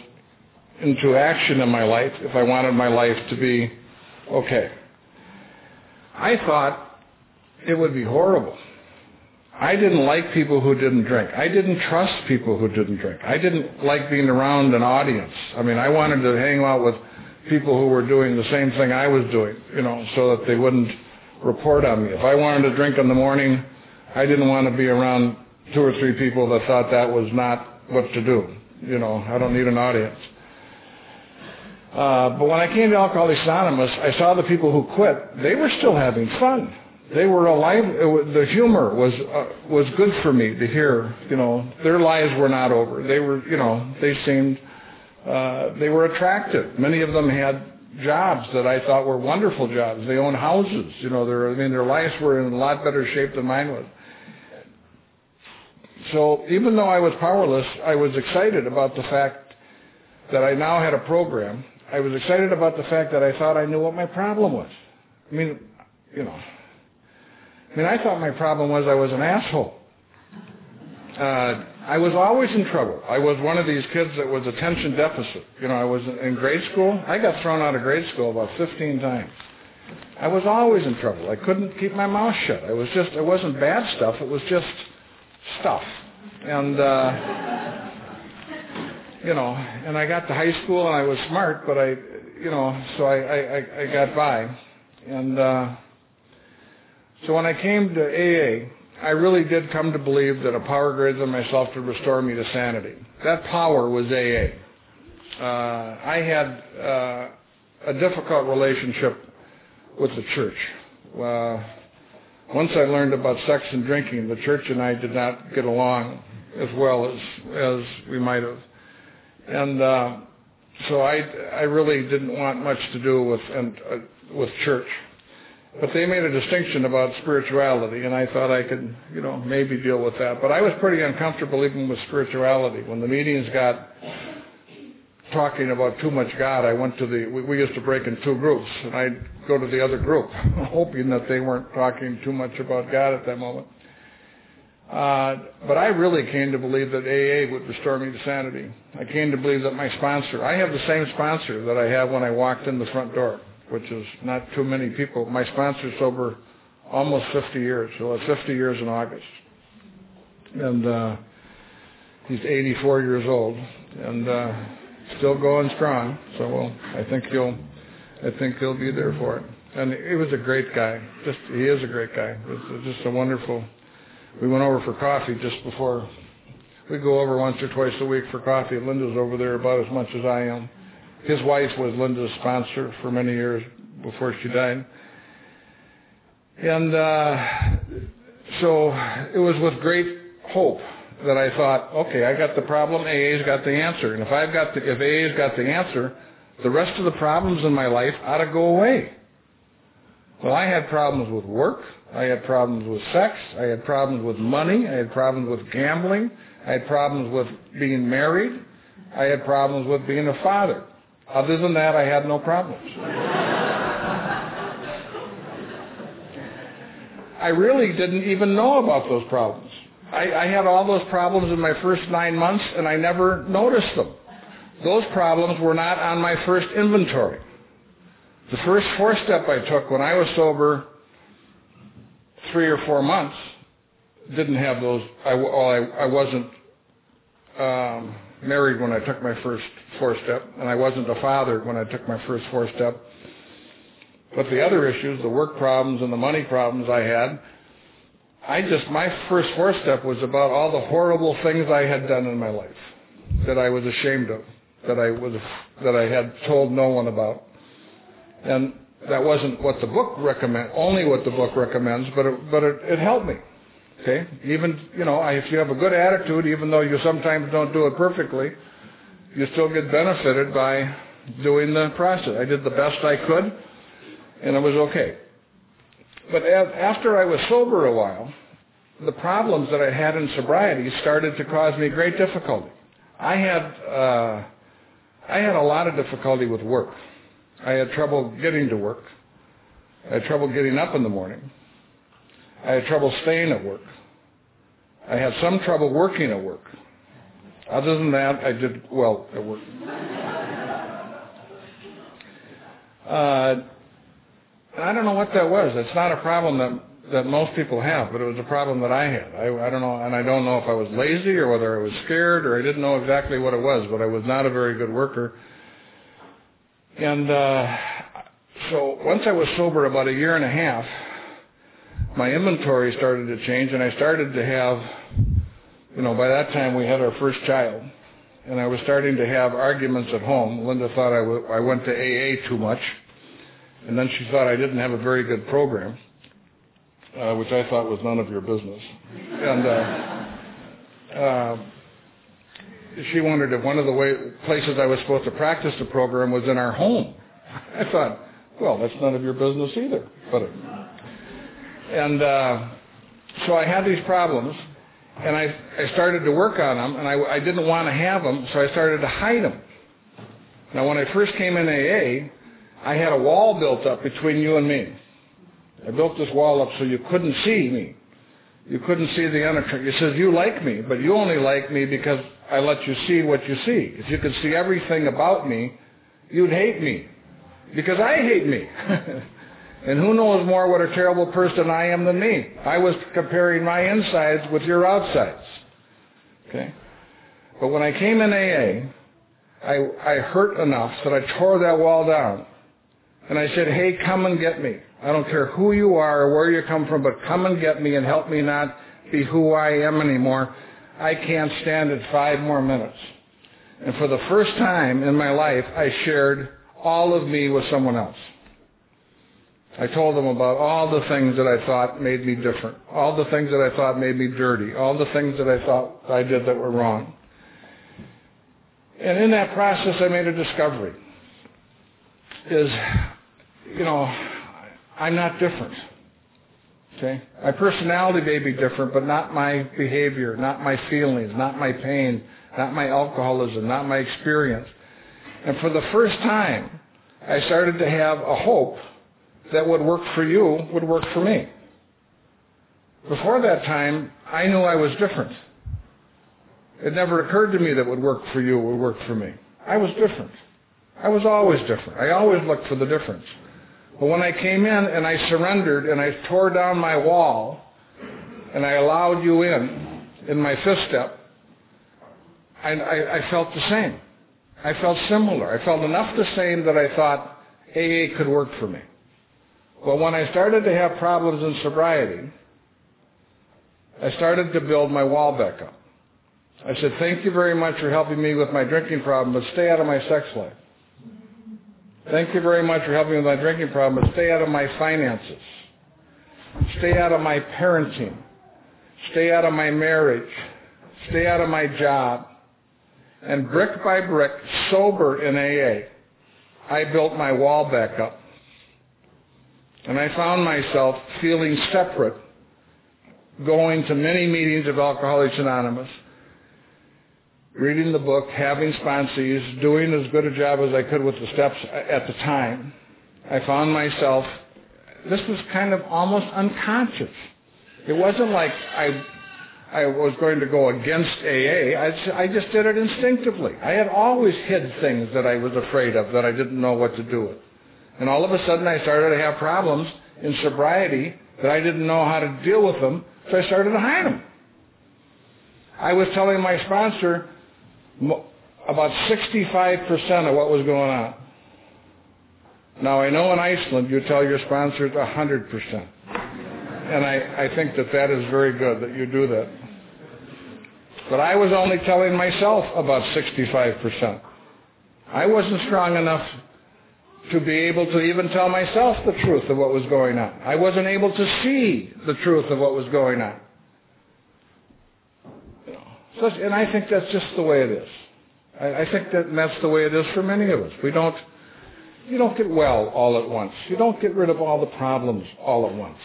[0.82, 3.72] into action in my life if I wanted my life to be
[4.32, 4.72] okay.
[6.14, 7.00] I thought
[7.68, 8.58] it would be horrible
[9.60, 11.30] I didn't like people who didn't drink.
[11.34, 13.22] I didn't trust people who didn't drink.
[13.24, 15.32] I didn't like being around an audience.
[15.56, 16.96] I mean, I wanted to hang out with
[17.48, 20.56] people who were doing the same thing I was doing, you know, so that they
[20.56, 20.92] wouldn't
[21.42, 22.12] report on me.
[22.12, 23.64] If I wanted to drink in the morning,
[24.14, 25.38] I didn't want to be around
[25.74, 28.54] two or three people that thought that was not what to do.
[28.82, 30.20] You know, I don't need an audience.
[31.94, 35.42] Uh, but when I came to Alcoholics Anonymous, I saw the people who quit.
[35.42, 36.76] They were still having fun
[37.14, 37.84] they were alive.
[38.34, 41.16] The humor was uh, was good for me to hear.
[41.30, 43.04] You know, their lives were not over.
[43.04, 44.60] They were, you know, they seemed
[45.26, 46.78] Uh, they were attractive.
[46.78, 47.56] Many of them had
[48.04, 50.06] jobs that I thought were wonderful jobs.
[50.06, 50.94] They owned houses.
[51.00, 53.70] You know, their I mean, their lives were in a lot better shape than mine
[53.72, 53.86] was.
[56.12, 59.54] So even though I was powerless, I was excited about the fact
[60.32, 61.64] that I now had a program.
[61.92, 64.70] I was excited about the fact that I thought I knew what my problem was.
[65.32, 65.60] I mean,
[66.16, 66.38] you know,
[67.76, 69.74] I mean, I thought my problem was I was an asshole.
[71.20, 73.02] Uh, I was always in trouble.
[73.10, 75.44] I was one of these kids that was attention deficit.
[75.60, 77.04] You know, I was in grade school.
[77.06, 79.30] I got thrown out of grade school about 15 times.
[80.22, 81.30] I was always in trouble.
[81.30, 82.64] I couldn't keep my mouth shut.
[82.64, 84.16] I was just, it wasn't bad stuff.
[84.22, 84.68] It was just
[85.60, 85.84] stuff.
[86.44, 87.90] And, uh,
[89.26, 91.90] you know, and I got to high school and I was smart, but I,
[92.42, 94.58] you know, so I, I, I got by.
[95.08, 95.76] And, uh,
[97.26, 98.70] so when I came to AA,
[99.02, 102.34] I really did come to believe that a power greater than myself could restore me
[102.36, 102.96] to sanity.
[103.24, 104.56] That power was AA.
[105.42, 107.28] Uh, I had uh,
[107.88, 109.18] a difficult relationship
[110.00, 110.56] with the church.
[111.16, 111.64] Uh,
[112.54, 116.24] once I learned about sex and drinking, the church and I did not get along
[116.58, 117.20] as well as
[117.54, 118.58] as we might have,
[119.48, 120.18] and uh,
[120.88, 121.18] so I
[121.54, 123.98] I really didn't want much to do with and uh,
[124.34, 124.88] with church.
[125.80, 129.76] But they made a distinction about spirituality, and I thought I could, you know, maybe
[129.82, 130.42] deal with that.
[130.42, 132.82] But I was pretty uncomfortable even with spirituality.
[132.84, 133.90] When the meetings got
[135.34, 138.16] talking about too much God, I went to the, we, we used to break in
[138.24, 140.30] two groups, and I'd go to the other group,
[140.70, 143.68] hoping that they weren't talking too much about God at that moment.
[144.90, 148.72] Uh, but I really came to believe that AA would restore me to sanity.
[148.98, 152.12] I came to believe that my sponsor, I have the same sponsor that I have
[152.12, 155.26] when I walked in the front door which is not too many people.
[155.26, 156.38] My sponsor's sober
[156.92, 157.92] almost 50 years.
[157.98, 159.26] He'll have 50 years in August.
[160.54, 161.18] And uh,
[162.28, 163.58] he's 84 years old
[164.04, 164.66] and uh,
[165.18, 166.18] still going strong.
[166.38, 167.58] So well, I think he'll,
[168.24, 169.44] I think he'll be there for it.
[169.76, 171.02] And he was a great guy.
[171.26, 172.38] Just he is a great guy.
[172.86, 173.64] Just a wonderful.
[174.42, 176.10] We went over for coffee just before.
[176.90, 178.80] We go over once or twice a week for coffee.
[178.80, 180.70] Linda's over there about as much as I am
[181.26, 183.64] his wife was Linda's sponsor for many years
[184.02, 184.86] before she died.
[186.58, 187.48] And uh,
[188.62, 188.92] so
[189.34, 190.18] it was with great
[190.50, 190.80] hope
[191.26, 194.14] that I thought, okay, I got the problem, AA's got the answer.
[194.14, 196.16] And if I've got the, if AA's got the answer,
[196.64, 199.12] the rest of the problems in my life ought to go away.
[200.44, 201.82] Well, I had problems with work.
[202.14, 203.36] I had problems with sex.
[203.58, 204.88] I had problems with money.
[204.88, 206.32] I had problems with gambling.
[206.66, 207.48] I had problems with
[207.80, 208.62] being married.
[209.16, 210.84] I had problems with being a father.
[211.34, 212.82] Other than that, I had no problems.
[217.42, 219.72] I really didn't even know about those problems.
[220.12, 223.96] I, I had all those problems in my first nine months, and I never noticed
[223.96, 224.14] them.
[224.84, 227.40] Those problems were not on my first inventory.
[228.52, 230.86] The first four step I took when I was sober,
[232.52, 233.36] three or four months,
[234.36, 235.02] didn't have those.
[235.26, 236.48] I, well, I, I wasn't
[237.60, 239.64] um, married when I took my first
[240.00, 243.02] four step, and I wasn't a father when I took my first four step.
[244.36, 247.40] But the other issues, the work problems and the money problems I had,
[248.48, 252.28] I just, my first four step was about all the horrible things I had done
[252.28, 252.70] in my life
[253.48, 254.42] that I was ashamed of,
[254.88, 255.34] that I was,
[255.84, 257.44] that I had told no one about.
[258.44, 258.74] And
[259.10, 262.76] that wasn't what the book recommend, only what the book recommends, but it, but it,
[262.84, 263.36] it helped me.
[264.02, 264.28] Okay?
[264.44, 267.88] Even, you know, if you have a good attitude, even though you sometimes don't do
[267.88, 268.52] it perfectly,
[269.36, 270.96] you still get benefited by
[271.44, 272.36] doing the process.
[272.40, 273.54] I did the best I could,
[274.44, 275.18] and it was okay.
[276.32, 278.34] But after I was sober a while,
[279.04, 282.72] the problems that I had in sobriety started to cause me great difficulty.
[283.20, 284.44] I had uh,
[285.28, 286.94] I had a lot of difficulty with work.
[287.64, 289.04] I had trouble getting to work.
[290.10, 291.50] I had trouble getting up in the morning.
[292.66, 293.82] I had trouble staying at work.
[295.08, 296.64] I had some trouble working at work.
[297.70, 299.62] Other than that, I did well at work.
[303.08, 303.62] Uh,
[304.78, 305.74] I don't know what that was.
[305.76, 308.92] It's not a problem that that most people have, but it was a problem that
[308.92, 309.36] I had.
[309.36, 311.84] I, I don't know, and I don't know if I was lazy or whether I
[311.84, 314.50] was scared or I didn't know exactly what it was, but I was not a
[314.50, 315.38] very good worker.
[316.98, 317.78] And uh,
[318.72, 320.86] so once I was sober about a year and a half,
[322.18, 324.82] my inventory started to change, and I started to have,
[325.96, 327.84] you know, by that time we had our first child,
[328.46, 330.66] and I was starting to have arguments at home.
[330.66, 332.80] Linda thought I, w- I went to AA too much,
[333.88, 335.98] and then she thought I didn't have a very good program,
[337.20, 338.82] uh, which I thought was none of your business.
[339.32, 341.58] And uh, uh,
[343.12, 344.14] she wondered if one of the way,
[344.46, 347.14] places I was supposed to practice the program was in our home.
[347.76, 348.20] I thought,
[348.62, 350.08] well, that's none of your business either.
[350.32, 350.50] But,
[351.92, 352.68] and uh,
[353.46, 354.56] so I had these problems,
[355.18, 358.24] and I, I started to work on them, and I, I didn't want to have
[358.24, 359.62] them, so I started to hide them.
[360.74, 362.30] Now, when I first came in AA,
[362.84, 364.94] I had a wall built up between you and me.
[365.88, 367.96] I built this wall up so you couldn't see me.
[368.68, 369.94] You couldn't see the unattractive.
[369.94, 372.20] He says, you like me, but you only like me because
[372.50, 373.94] I let you see what you see.
[373.98, 375.74] If you could see everything about me,
[376.30, 377.08] you'd hate me.
[377.76, 378.68] Because I hate me.
[379.86, 382.48] and who knows more what a terrible person I am than me?
[382.66, 385.46] I was comparing my insides with your outsides.
[386.50, 386.74] Okay?
[387.60, 388.90] But when I came in AA,
[389.66, 392.46] I, I hurt enough that I tore that wall down.
[393.30, 394.78] And I said, hey, come and get me.
[395.02, 397.82] I don't care who you are or where you come from, but come and get
[397.82, 398.76] me and help me not
[399.12, 400.56] be who I am anymore.
[401.00, 402.98] I can't stand it five more minutes.
[403.84, 406.50] And for the first time in my life, I shared
[406.82, 408.16] all of me with someone else.
[409.78, 413.26] I told them about all the things that I thought made me different, all the
[413.26, 416.46] things that I thought made me dirty, all the things that I thought I did
[416.46, 417.14] that were wrong.
[419.00, 420.94] And in that process, I made a discovery.
[422.50, 422.70] Is,
[423.76, 424.06] you know,
[424.98, 425.74] I'm not different.
[426.98, 427.22] Okay?
[427.44, 432.24] My personality may be different, but not my behavior, not my feelings, not my pain,
[432.58, 434.68] not my alcoholism, not my experience.
[435.46, 436.80] And for the first time,
[437.28, 438.78] I started to have a hope
[439.52, 441.50] that would work for you would work for me.
[443.08, 445.32] Before that time, I knew I was different.
[446.82, 449.34] It never occurred to me that would work for you would work for me.
[449.66, 450.32] I was different.
[451.02, 452.00] I was always different.
[452.00, 453.26] I always looked for the difference.
[454.00, 457.62] But when I came in and I surrendered and I tore down my wall
[458.54, 461.20] and I allowed you in, in my fifth step,
[462.64, 464.00] I, I, I felt the same.
[464.64, 465.60] I felt similar.
[465.60, 467.40] I felt enough the same that I thought
[467.72, 468.80] AA could work for me.
[469.86, 472.32] But when I started to have problems in sobriety,
[474.02, 475.74] I started to build my wall back up.
[476.66, 479.70] I said, thank you very much for helping me with my drinking problem, but stay
[479.70, 480.54] out of my sex life.
[482.10, 484.50] Thank you very much for helping me with my drinking problem, but stay out of
[484.50, 485.42] my finances.
[486.80, 488.18] Stay out of my parenting.
[489.12, 490.30] Stay out of my marriage.
[491.10, 492.26] Stay out of my job.
[493.22, 494.32] And brick by brick,
[494.72, 495.88] sober in AA,
[496.74, 498.20] I built my wall back up.
[499.88, 502.16] And I found myself feeling separate,
[503.46, 505.90] going to many meetings of Alcoholics Anonymous,
[507.54, 511.28] reading the book, having sponsees, doing as good a job as I could with the
[511.34, 512.74] steps at the time,
[513.30, 514.26] I found myself,
[515.10, 517.14] this was kind of almost unconscious.
[517.88, 519.04] It wasn't like I,
[519.72, 521.78] I was going to go against AA.
[521.78, 523.54] I, I just did it instinctively.
[523.62, 526.96] I had always hid things that I was afraid of that I didn't know what
[526.96, 527.38] to do with.
[528.00, 529.90] And all of a sudden I started to have problems
[530.22, 533.80] in sobriety that I didn't know how to deal with them, so I started to
[533.80, 534.24] hide them.
[535.80, 537.30] I was telling my sponsor,
[538.68, 541.14] about 65% of what was going on.
[542.82, 545.88] Now, I know in Iceland you tell your sponsors 100%.
[546.08, 549.50] And I, I think that that is very good that you do that.
[551.10, 554.22] But I was only telling myself about 65%.
[555.08, 556.28] I wasn't strong enough
[557.32, 560.40] to be able to even tell myself the truth of what was going on.
[560.44, 563.40] I wasn't able to see the truth of what was going on.
[566.22, 567.90] And I think that's just the way it is.
[568.60, 570.72] I, I think that that's the way it is for many of us.
[570.84, 571.16] We don't,
[572.08, 573.52] you don't get well all at once.
[573.70, 575.98] You don't get rid of all the problems all at once.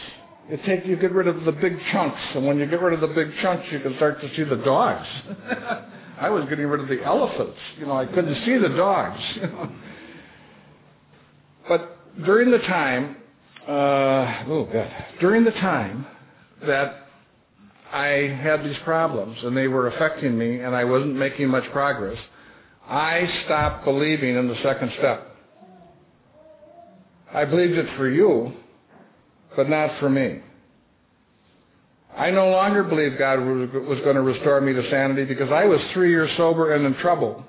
[0.49, 3.07] You take, you get rid of the big chunks, and when you get rid of
[3.07, 5.07] the big chunks, you can start to see the dogs.
[6.19, 7.57] I was getting rid of the elephants.
[7.79, 9.21] You know, I couldn't see the dogs.
[11.71, 13.15] But during the time,
[13.65, 16.05] uh, oh God, during the time
[16.67, 17.07] that
[17.93, 22.17] I had these problems and they were affecting me and I wasn't making much progress,
[22.89, 25.33] I stopped believing in the second step.
[27.33, 28.51] I believed it for you,
[29.55, 30.41] but not for me.
[32.17, 35.79] I no longer believed God was going to restore me to sanity because I was
[35.93, 37.45] three years sober and in trouble.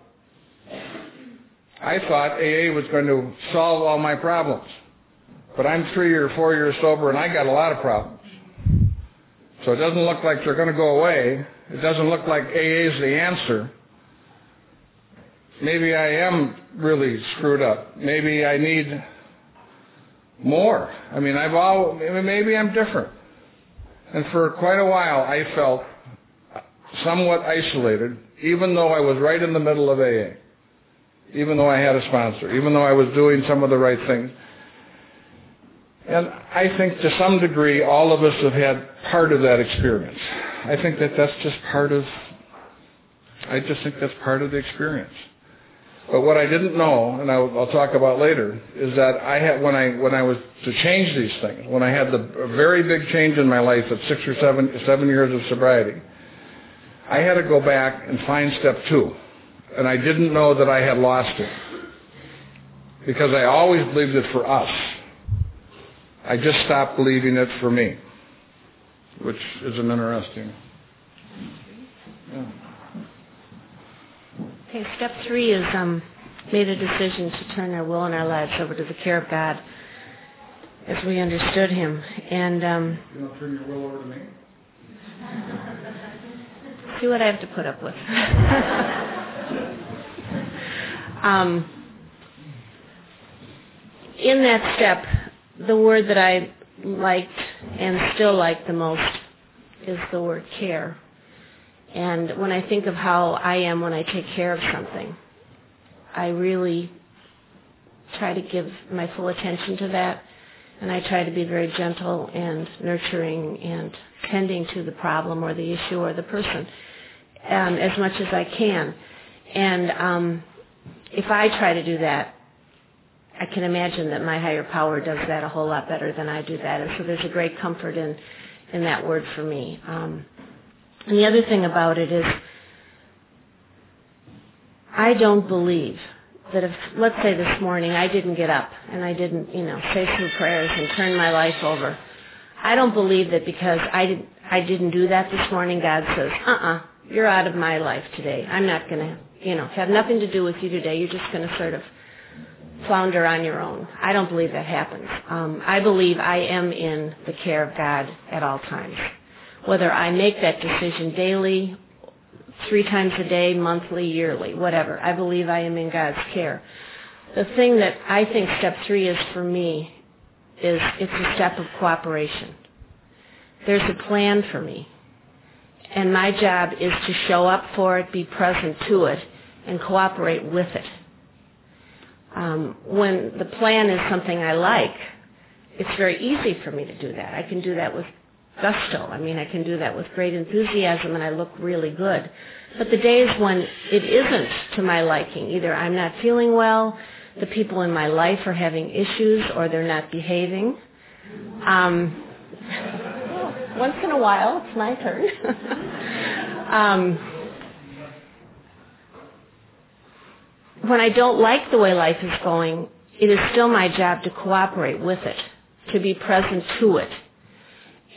[1.83, 4.68] I thought AA was going to solve all my problems.
[5.57, 8.20] But I'm three or four years sober and I got a lot of problems.
[9.64, 11.45] So it doesn't look like they're going to go away.
[11.70, 13.70] It doesn't look like AA is the answer.
[15.61, 17.97] Maybe I am really screwed up.
[17.97, 19.05] Maybe I need
[20.43, 20.93] more.
[21.12, 23.09] I mean, I've all, maybe I'm different.
[24.14, 25.83] And for quite a while, I felt
[27.05, 30.37] somewhat isolated, even though I was right in the middle of AA,
[31.35, 33.99] even though I had a sponsor, even though I was doing some of the right
[34.07, 34.30] things.
[36.07, 40.18] And I think to some degree all of us have had part of that experience.
[40.64, 42.05] I think that that's just part of,
[43.49, 45.14] I just think that's part of the experience.
[46.11, 49.62] But what I didn't know, and I'll, I'll, talk about later, is that I had
[49.62, 52.18] when I when I was to change these things, when I had the
[52.57, 56.03] very big change in my life at six or seven seven years of sobriety,
[57.09, 59.14] I had to go back and find step two,
[59.77, 61.51] and I didn't know that I had lost it
[63.07, 64.70] because I always believed it for us.
[66.25, 67.97] I just stopped believing it for me,
[69.23, 70.53] which is an interesting.
[72.33, 72.47] Yeah.
[74.68, 76.03] Okay, step three is um,
[76.53, 79.29] made a decision to turn our will and our lives over to the care of
[79.31, 79.61] God
[80.87, 82.03] as we understood Him.
[82.31, 84.16] And um, you don't turn your will over to me.
[87.01, 87.95] See what I have to put up with.
[91.22, 91.68] um,
[94.18, 95.05] in that step,
[95.66, 96.50] the word that I
[96.84, 97.30] liked
[97.78, 99.18] and still like the most
[99.86, 100.96] is the word care.
[101.94, 105.14] And when I think of how I am when I take care of something,
[106.14, 106.90] I really
[108.18, 110.22] try to give my full attention to that.
[110.80, 113.92] And I try to be very gentle and nurturing and
[114.30, 116.66] tending to the problem or the issue or the person
[117.48, 118.94] um, as much as I can.
[119.55, 120.44] And um,
[121.12, 122.34] if I try to do that,
[123.38, 126.42] I can imagine that my higher power does that a whole lot better than I
[126.42, 126.80] do that.
[126.80, 128.16] And so there's a great comfort in,
[128.72, 129.80] in that word for me.
[129.86, 130.24] Um,
[131.07, 132.24] and the other thing about it is,
[134.94, 135.98] I don't believe
[136.53, 139.80] that if, let's say this morning I didn't get up and I didn't, you know,
[139.94, 141.98] say some prayers and turn my life over,
[142.62, 146.30] I don't believe that because I did I didn't do that this morning, God says,
[146.46, 148.46] uh-uh, you're out of my life today.
[148.46, 150.99] I'm not going to, you know, have nothing to do with you today.
[150.99, 151.82] You're just going to sort of
[152.86, 153.86] flounder on your own.
[154.01, 155.09] I don't believe that happens.
[155.28, 158.97] Um, I believe I am in the care of God at all times
[159.64, 161.76] whether I make that decision daily,
[162.68, 164.99] three times a day, monthly, yearly, whatever.
[165.01, 166.62] I believe I am in God's care.
[167.34, 169.95] The thing that I think step three is for me
[170.62, 172.55] is it's a step of cooperation.
[173.66, 174.88] There's a plan for me.
[175.95, 179.22] And my job is to show up for it, be present to it,
[179.66, 180.86] and cooperate with it.
[182.34, 184.94] Um, when the plan is something I like,
[185.78, 187.34] it's very easy for me to do that.
[187.34, 188.06] I can do that with
[188.60, 189.06] gusto.
[189.06, 192.30] I mean, I can do that with great enthusiasm and I look really good.
[192.78, 196.98] But the days when it isn't to my liking, either I'm not feeling well,
[197.38, 200.76] the people in my life are having issues, or they're not behaving.
[201.64, 202.24] Um,
[203.78, 205.24] once in a while, it's my turn.
[206.70, 207.32] um,
[210.83, 212.89] when I don't like the way life is going,
[213.20, 215.37] it is still my job to cooperate with it,
[215.93, 217.11] to be present to it,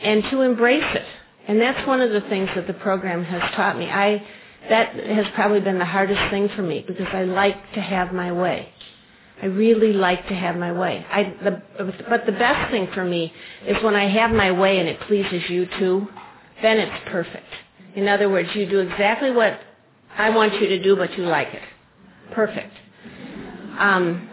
[0.02, 1.06] and to embrace it.
[1.48, 3.86] And that's one of the things that the program has taught me.
[3.86, 4.26] I
[4.68, 8.32] that has probably been the hardest thing for me because I like to have my
[8.32, 8.68] way.
[9.40, 11.06] I really like to have my way.
[11.08, 11.62] I, the,
[12.08, 13.32] but the best thing for me
[13.66, 16.08] is when I have my way and it pleases you too,
[16.62, 17.46] then it's perfect.
[17.94, 19.60] In other words, you do exactly what
[20.16, 21.62] I want you to do, but you like it.
[22.32, 22.72] Perfect.
[23.78, 24.28] Um,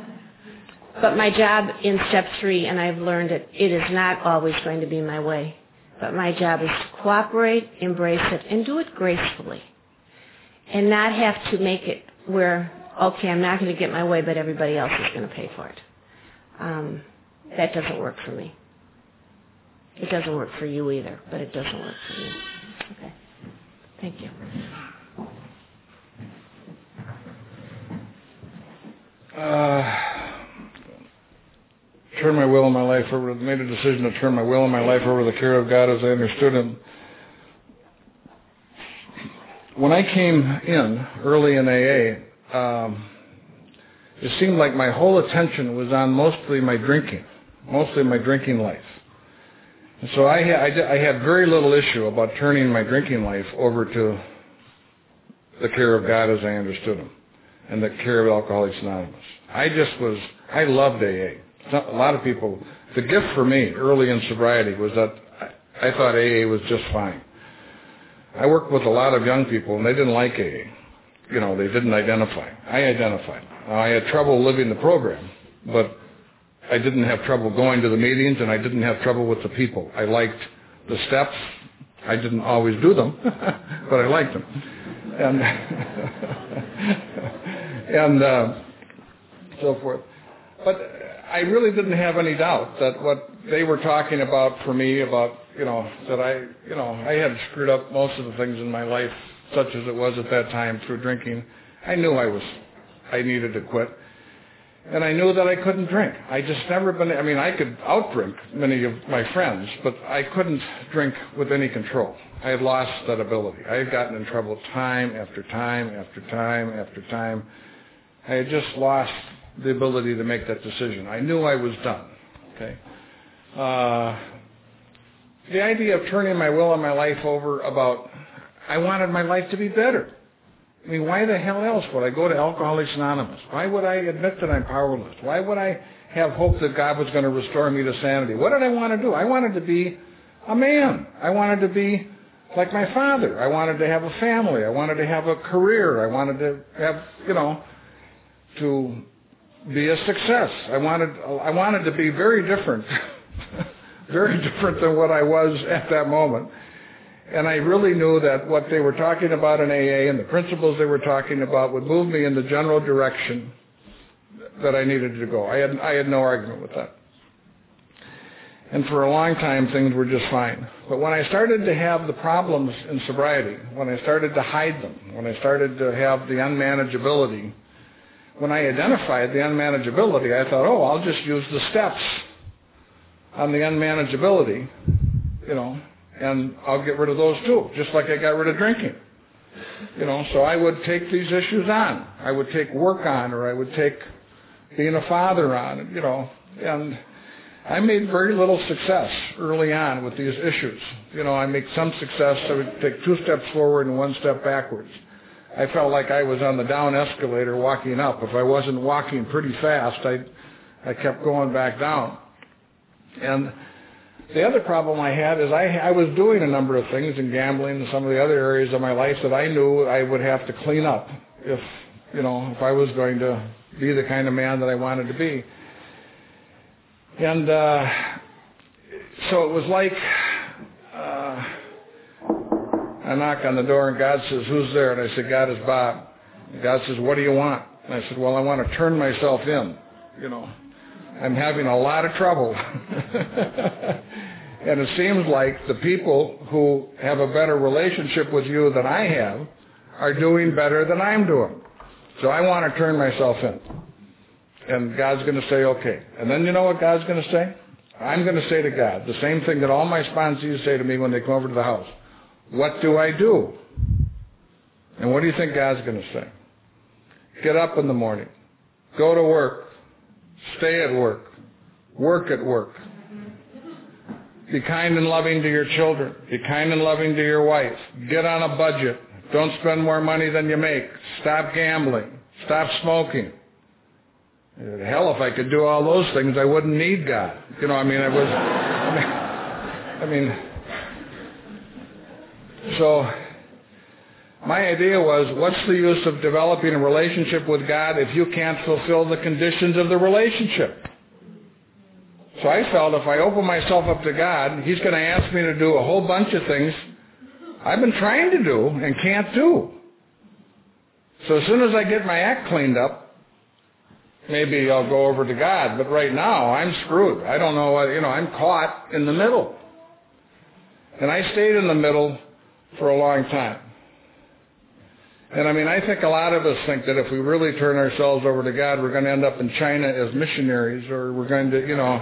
[1.02, 4.82] but my job in step three, and I've learned it, it is not always going
[4.82, 5.56] to be my way.
[6.00, 9.62] But my job is to cooperate, embrace it, and do it gracefully.
[10.72, 12.72] And not have to make it where,
[13.02, 15.50] okay, I'm not going to get my way, but everybody else is going to pay
[15.56, 15.80] for it.
[16.60, 17.02] Um,
[17.58, 18.56] that doesn't work for me.
[19.98, 22.32] It doesn't work for you either, but it doesn't work for me.
[22.98, 23.14] Okay.
[24.02, 24.30] Thank you.
[29.38, 30.00] Uh,
[32.22, 34.72] turn my will and my life over, made a decision to turn my will and
[34.72, 36.78] my life over to the care of God as I understood Him.
[39.76, 43.04] When I came in early in AA, um,
[44.22, 47.26] it seemed like my whole attention was on mostly my drinking,
[47.68, 48.86] mostly my drinking life.
[50.02, 53.86] And so I, I, I had very little issue about turning my drinking life over
[53.86, 54.20] to
[55.60, 57.10] the care of God as I understood Him
[57.70, 59.16] and the care of Alcoholics Anonymous.
[59.54, 60.18] I just was,
[60.52, 61.42] I loved AA
[61.72, 62.60] a lot of people,
[62.96, 66.84] the gift for me early in sobriety was that I, I thought AA was just
[66.92, 67.22] fine.
[68.36, 70.70] I worked with a lot of young people and they didn't like AA.
[71.32, 72.50] You know, they didn't identify.
[72.68, 73.48] I identified.
[73.68, 75.30] I had trouble living the program,
[75.66, 75.98] but
[76.70, 79.50] I didn't have trouble going to the meetings and I didn't have trouble with the
[79.50, 79.90] people.
[79.96, 80.40] I liked
[80.90, 81.36] the steps.
[82.06, 83.18] I didn't always do them,
[83.90, 84.64] but I liked them.
[85.20, 85.42] And
[87.96, 88.64] and uh,
[89.62, 90.02] so forth.
[90.66, 90.82] But
[91.32, 95.38] I really didn't have any doubt that what they were talking about for me about
[95.58, 98.72] you know that I you know I had screwed up most of the things in
[98.72, 99.12] my life,
[99.54, 101.44] such as it was at that time through drinking.
[101.86, 102.44] I knew I was
[103.12, 103.90] I needed to quit.
[104.92, 106.14] And I knew that I couldn't drink.
[106.30, 110.24] I just never been, I mean, I could outdrink many of my friends, but I
[110.24, 110.62] couldn't
[110.92, 112.16] drink with any control.
[112.44, 113.60] I had lost that ability.
[113.70, 117.44] I had gotten in trouble time after time after time after time.
[118.28, 119.14] I had just lost
[119.64, 121.08] the ability to make that decision.
[121.08, 122.06] I knew I was done.
[122.56, 122.78] Okay.
[123.56, 124.20] Uh,
[125.52, 128.10] the idea of turning my will and my life over about,
[128.68, 130.14] I wanted my life to be better.
[130.86, 133.40] I mean, why the hell else would I go to Alcoholics Anonymous?
[133.52, 135.16] Why would I admit that I'm powerless?
[135.22, 135.80] Why would I
[136.10, 138.36] have hope that God was going to restore me to sanity?
[138.36, 139.14] What did I want to do?
[139.14, 139.98] I wanted to be
[140.48, 141.08] a man.
[141.22, 142.08] I wanted to be
[142.58, 143.40] like my father.
[143.40, 144.66] I wanted to have a family.
[144.66, 146.04] I wanted to have a career.
[146.04, 147.64] I wanted to have, you know,
[148.60, 149.04] to
[149.74, 150.52] be a success.
[150.70, 151.10] I wanted,
[151.42, 152.86] I wanted to be very different,
[154.12, 156.50] very different than what I was at that moment.
[157.34, 160.78] And I really knew that what they were talking about in AA and the principles
[160.78, 163.52] they were talking about would move me in the general direction
[164.62, 165.48] that I needed to go.
[165.48, 166.96] I had, I had no argument with that.
[168.72, 170.68] And for a long time, things were just fine.
[170.88, 174.84] But when I started to have the problems in sobriety, when I started to hide
[174.84, 177.52] them, when I started to have the unmanageability,
[178.38, 182.02] when I identified the unmanageability, I thought, oh, I'll just use the steps
[183.36, 184.68] on the unmanageability,
[185.48, 185.80] you know,
[186.20, 188.96] and I'll get rid of those too, just like I got rid of drinking.
[189.98, 192.08] You know, so I would take these issues on.
[192.20, 193.96] I would take work on, or I would take
[194.76, 196.30] being a father on, you know,
[196.62, 196.98] and
[197.70, 200.82] I made very little success early on with these issues.
[201.14, 204.44] You know, I make some success, I would take two steps forward and one step
[204.44, 204.90] backwards.
[205.56, 208.24] I felt like I was on the down escalator walking up.
[208.24, 210.26] If I wasn't walking pretty fast, I
[210.86, 212.18] I kept going back down.
[213.22, 213.54] And
[214.34, 217.32] the other problem I had is I, I was doing a number of things in
[217.32, 220.22] gambling and some of the other areas of my life that I knew I would
[220.22, 221.08] have to clean up
[221.44, 221.60] if,
[222.14, 223.50] you know, if I was going to
[223.80, 225.44] be the kind of man that I wanted to be.
[227.20, 227.90] And uh,
[229.30, 229.94] so it was like
[230.94, 231.44] uh,
[233.06, 234.94] I knock on the door and God says, who's there?
[235.00, 236.08] And I said, God is Bob.
[236.52, 237.64] And God says, what do you want?
[237.86, 239.78] And I said, well, I want to turn myself in,
[240.22, 240.50] you know.
[241.24, 242.54] I'm having a lot of trouble.
[244.68, 249.08] and it seems like the people who have a better relationship with you than I
[249.08, 249.48] have
[250.00, 251.62] are doing better than I'm doing.
[252.22, 253.60] So I want to turn myself in.
[254.68, 256.04] And God's going to say, okay.
[256.20, 257.56] And then you know what God's going to say?
[258.02, 260.84] I'm going to say to God the same thing that all my sponsees say to
[260.84, 261.88] me when they come over to the house.
[262.52, 263.54] What do I do?
[265.00, 266.28] And what do you think God's going to say?
[267.44, 268.28] Get up in the morning.
[268.98, 269.70] Go to work.
[270.58, 271.32] Stay at work.
[271.98, 272.76] Work at work.
[274.52, 276.16] Be kind and loving to your children.
[276.30, 277.78] Be kind and loving to your wife.
[278.10, 279.00] Get on a budget.
[279.32, 280.86] Don't spend more money than you make.
[281.22, 282.20] Stop gambling.
[282.46, 283.32] Stop smoking.
[284.58, 287.36] Hell, if I could do all those things, I wouldn't need God.
[287.60, 288.28] You know, I mean, I was.
[288.28, 290.50] I mean, I mean
[292.78, 293.04] so
[294.46, 298.64] my idea was, what's the use of developing a relationship with God if you can't
[298.66, 300.86] fulfill the conditions of the relationship?
[302.42, 305.42] So I felt if I open myself up to God, He's going to ask me
[305.42, 306.74] to do a whole bunch of things
[307.64, 309.72] I've been trying to do and can't do.
[311.28, 313.16] So as soon as I get my act cleaned up,
[314.30, 315.78] maybe I'll go over to God.
[315.78, 317.24] But right now, I'm screwed.
[317.24, 319.56] I don't know what, you know, I'm caught in the middle.
[321.00, 322.18] And I stayed in the middle
[322.78, 323.60] for a long time.
[325.36, 327.76] And I mean, I think a lot of us think that if we really turn
[327.76, 331.28] ourselves over to God, we're going to end up in China as missionaries, or we're
[331.28, 331.96] going to, you know,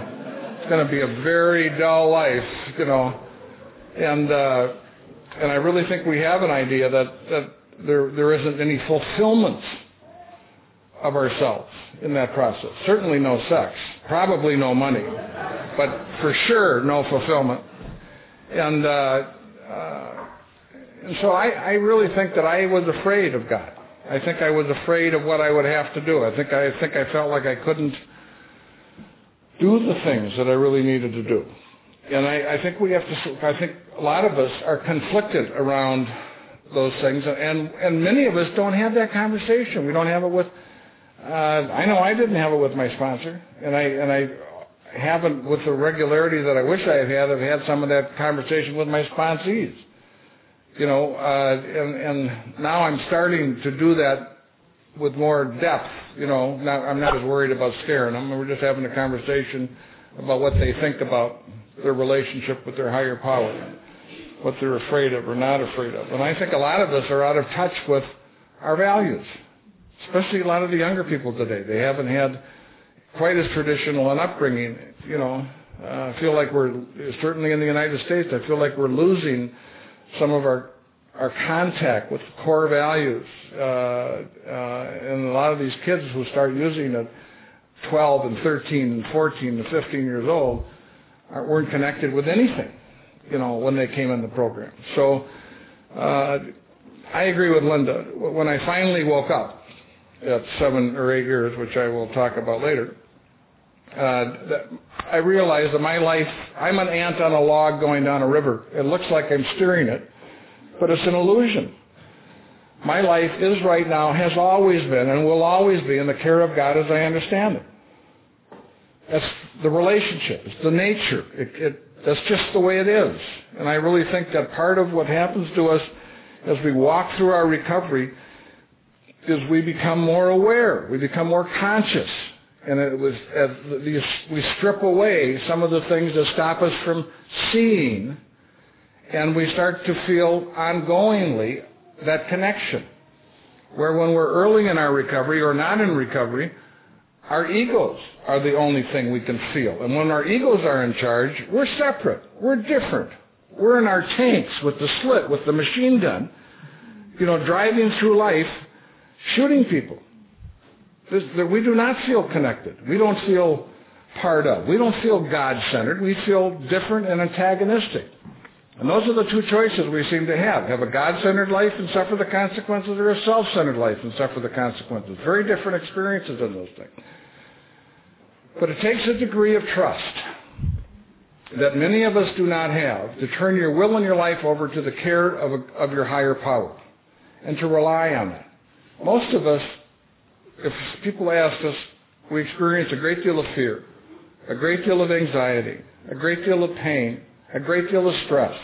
[0.60, 2.44] it's going to be a very dull life,
[2.78, 3.18] you know.
[3.96, 4.72] And uh,
[5.40, 7.50] and I really think we have an idea that that
[7.86, 9.64] there there isn't any fulfillment
[11.02, 11.70] of ourselves
[12.02, 12.70] in that process.
[12.84, 13.74] Certainly no sex,
[14.08, 15.04] probably no money,
[15.78, 15.88] but
[16.20, 17.62] for sure no fulfillment.
[18.50, 18.88] And uh,
[19.68, 20.21] uh,
[21.04, 23.72] and so I, I really think that I was afraid of God.
[24.08, 26.24] I think I was afraid of what I would have to do.
[26.24, 27.94] I think I think I felt like I couldn't
[29.60, 31.44] do the things that I really needed to do.
[32.10, 33.46] And I, I think we have to.
[33.46, 36.08] I think a lot of us are conflicted around
[36.74, 39.86] those things, and and many of us don't have that conversation.
[39.86, 40.46] We don't have it with.
[41.24, 44.28] Uh, I know I didn't have it with my sponsor, and I and I
[44.98, 47.30] haven't with the regularity that I wish I had had.
[47.30, 49.74] I've had some of that conversation with my sponsees
[50.78, 54.38] You know, uh, and, and now I'm starting to do that
[54.98, 55.90] with more depth.
[56.16, 58.30] You know, not, I'm not as worried about scaring them.
[58.30, 59.76] We're just having a conversation
[60.18, 61.42] about what they think about
[61.82, 63.74] their relationship with their higher power,
[64.42, 66.08] what they're afraid of or not afraid of.
[66.08, 68.04] And I think a lot of us are out of touch with
[68.60, 69.26] our values,
[70.06, 71.62] especially a lot of the younger people today.
[71.62, 72.42] They haven't had
[73.16, 74.78] quite as traditional an upbringing.
[75.06, 75.46] You know,
[75.82, 76.72] uh, I feel like we're
[77.20, 78.28] certainly in the United States.
[78.32, 79.54] I feel like we're losing
[80.18, 80.70] some of our
[81.14, 83.26] our contact with core values.
[83.54, 87.10] Uh, uh, and a lot of these kids who start using it
[87.90, 90.64] 12 and 13 and 14 and 15 years old
[91.30, 92.72] weren't connected with anything,
[93.30, 94.72] you know, when they came in the program.
[94.94, 95.26] So
[95.96, 96.38] uh,
[97.12, 98.04] I agree with Linda.
[98.14, 99.62] When I finally woke up
[100.24, 102.96] at seven or eight years, which I will talk about later,
[103.96, 104.34] Uh,
[105.10, 106.28] I realize that my life,
[106.58, 108.64] I'm an ant on a log going down a river.
[108.72, 110.10] It looks like I'm steering it,
[110.80, 111.74] but it's an illusion.
[112.84, 116.40] My life is right now, has always been, and will always be in the care
[116.40, 117.62] of God as I understand it.
[119.10, 119.24] That's
[119.62, 120.42] the relationship.
[120.46, 121.26] It's the nature.
[121.34, 123.20] It, it, that's just the way it is.
[123.58, 125.82] And I really think that part of what happens to us
[126.46, 128.12] as we walk through our recovery
[129.28, 130.88] is we become more aware.
[130.90, 132.10] We become more conscious.
[132.68, 133.14] And it was
[134.30, 137.08] we strip away some of the things that stop us from
[137.52, 138.16] seeing,
[139.12, 141.64] and we start to feel ongoingly
[142.06, 142.86] that connection.
[143.74, 146.52] Where when we're early in our recovery or not in recovery,
[147.28, 149.82] our egos are the only thing we can feel.
[149.82, 152.22] And when our egos are in charge, we're separate.
[152.40, 153.10] We're different.
[153.50, 156.30] We're in our tanks with the slit, with the machine gun,
[157.18, 158.46] you know, driving through life,
[159.34, 159.98] shooting people.
[161.12, 162.88] We do not feel connected.
[162.88, 163.68] We don't feel
[164.20, 164.66] part of.
[164.66, 166.00] We don't feel God-centered.
[166.00, 168.06] We feel different and antagonistic.
[168.78, 170.64] And those are the two choices we seem to have.
[170.68, 174.48] Have a God-centered life and suffer the consequences or a self-centered life and suffer the
[174.48, 175.18] consequences.
[175.24, 176.90] Very different experiences in those things.
[178.58, 180.14] But it takes a degree of trust
[181.58, 184.68] that many of us do not have to turn your will and your life over
[184.68, 186.74] to the care of, a, of your higher power
[187.44, 188.48] and to rely on that.
[189.04, 189.62] Most of us,
[190.64, 191.74] if people ask us,
[192.30, 193.84] we experience a great deal of fear,
[194.48, 195.78] a great deal of anxiety,
[196.10, 197.20] a great deal of pain,
[197.52, 198.58] a great deal of stress.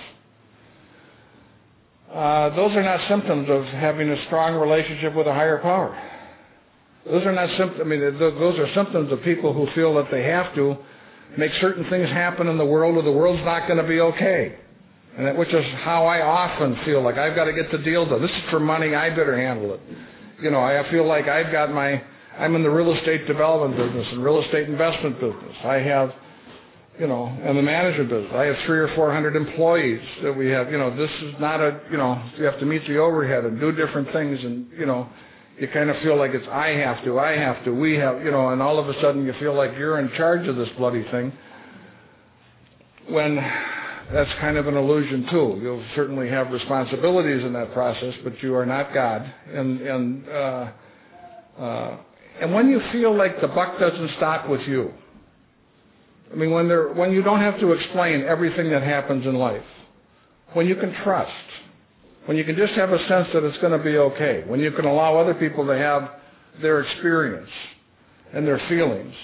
[2.12, 5.96] Uh, those are not symptoms of having a strong relationship with a higher power.
[7.04, 7.80] Those are not symptoms.
[7.80, 10.76] I mean, those are symptoms of people who feel that they have to
[11.36, 14.56] make certain things happen in the world, or the world's not going to be okay.
[15.16, 18.06] And that, which is how I often feel like I've got to get the deal
[18.06, 18.22] done.
[18.22, 18.94] This is for money.
[18.94, 19.80] I better handle it.
[20.40, 22.02] You know, I feel like I've got my.
[22.38, 25.56] I'm in the real estate development business and real estate investment business.
[25.64, 26.12] I have,
[27.00, 28.32] you know, and the management business.
[28.32, 30.70] I have three or four hundred employees that we have.
[30.70, 31.80] You know, this is not a.
[31.90, 35.08] You know, you have to meet the overhead and do different things, and you know
[35.58, 38.30] you kind of feel like it's I have to, I have to, we have, you
[38.30, 41.02] know, and all of a sudden you feel like you're in charge of this bloody
[41.10, 41.32] thing.
[43.08, 43.38] When
[44.12, 45.58] that's kind of an illusion too.
[45.62, 49.32] You'll certainly have responsibilities in that process, but you are not God.
[49.52, 50.70] And and uh,
[51.58, 51.96] uh,
[52.40, 54.92] and when you feel like the buck doesn't stop with you,
[56.32, 59.64] I mean, when there when you don't have to explain everything that happens in life,
[60.52, 61.32] when you can trust
[62.28, 64.70] when you can just have a sense that it's going to be okay, when you
[64.72, 66.10] can allow other people to have
[66.60, 67.48] their experience
[68.34, 69.14] and their feelings.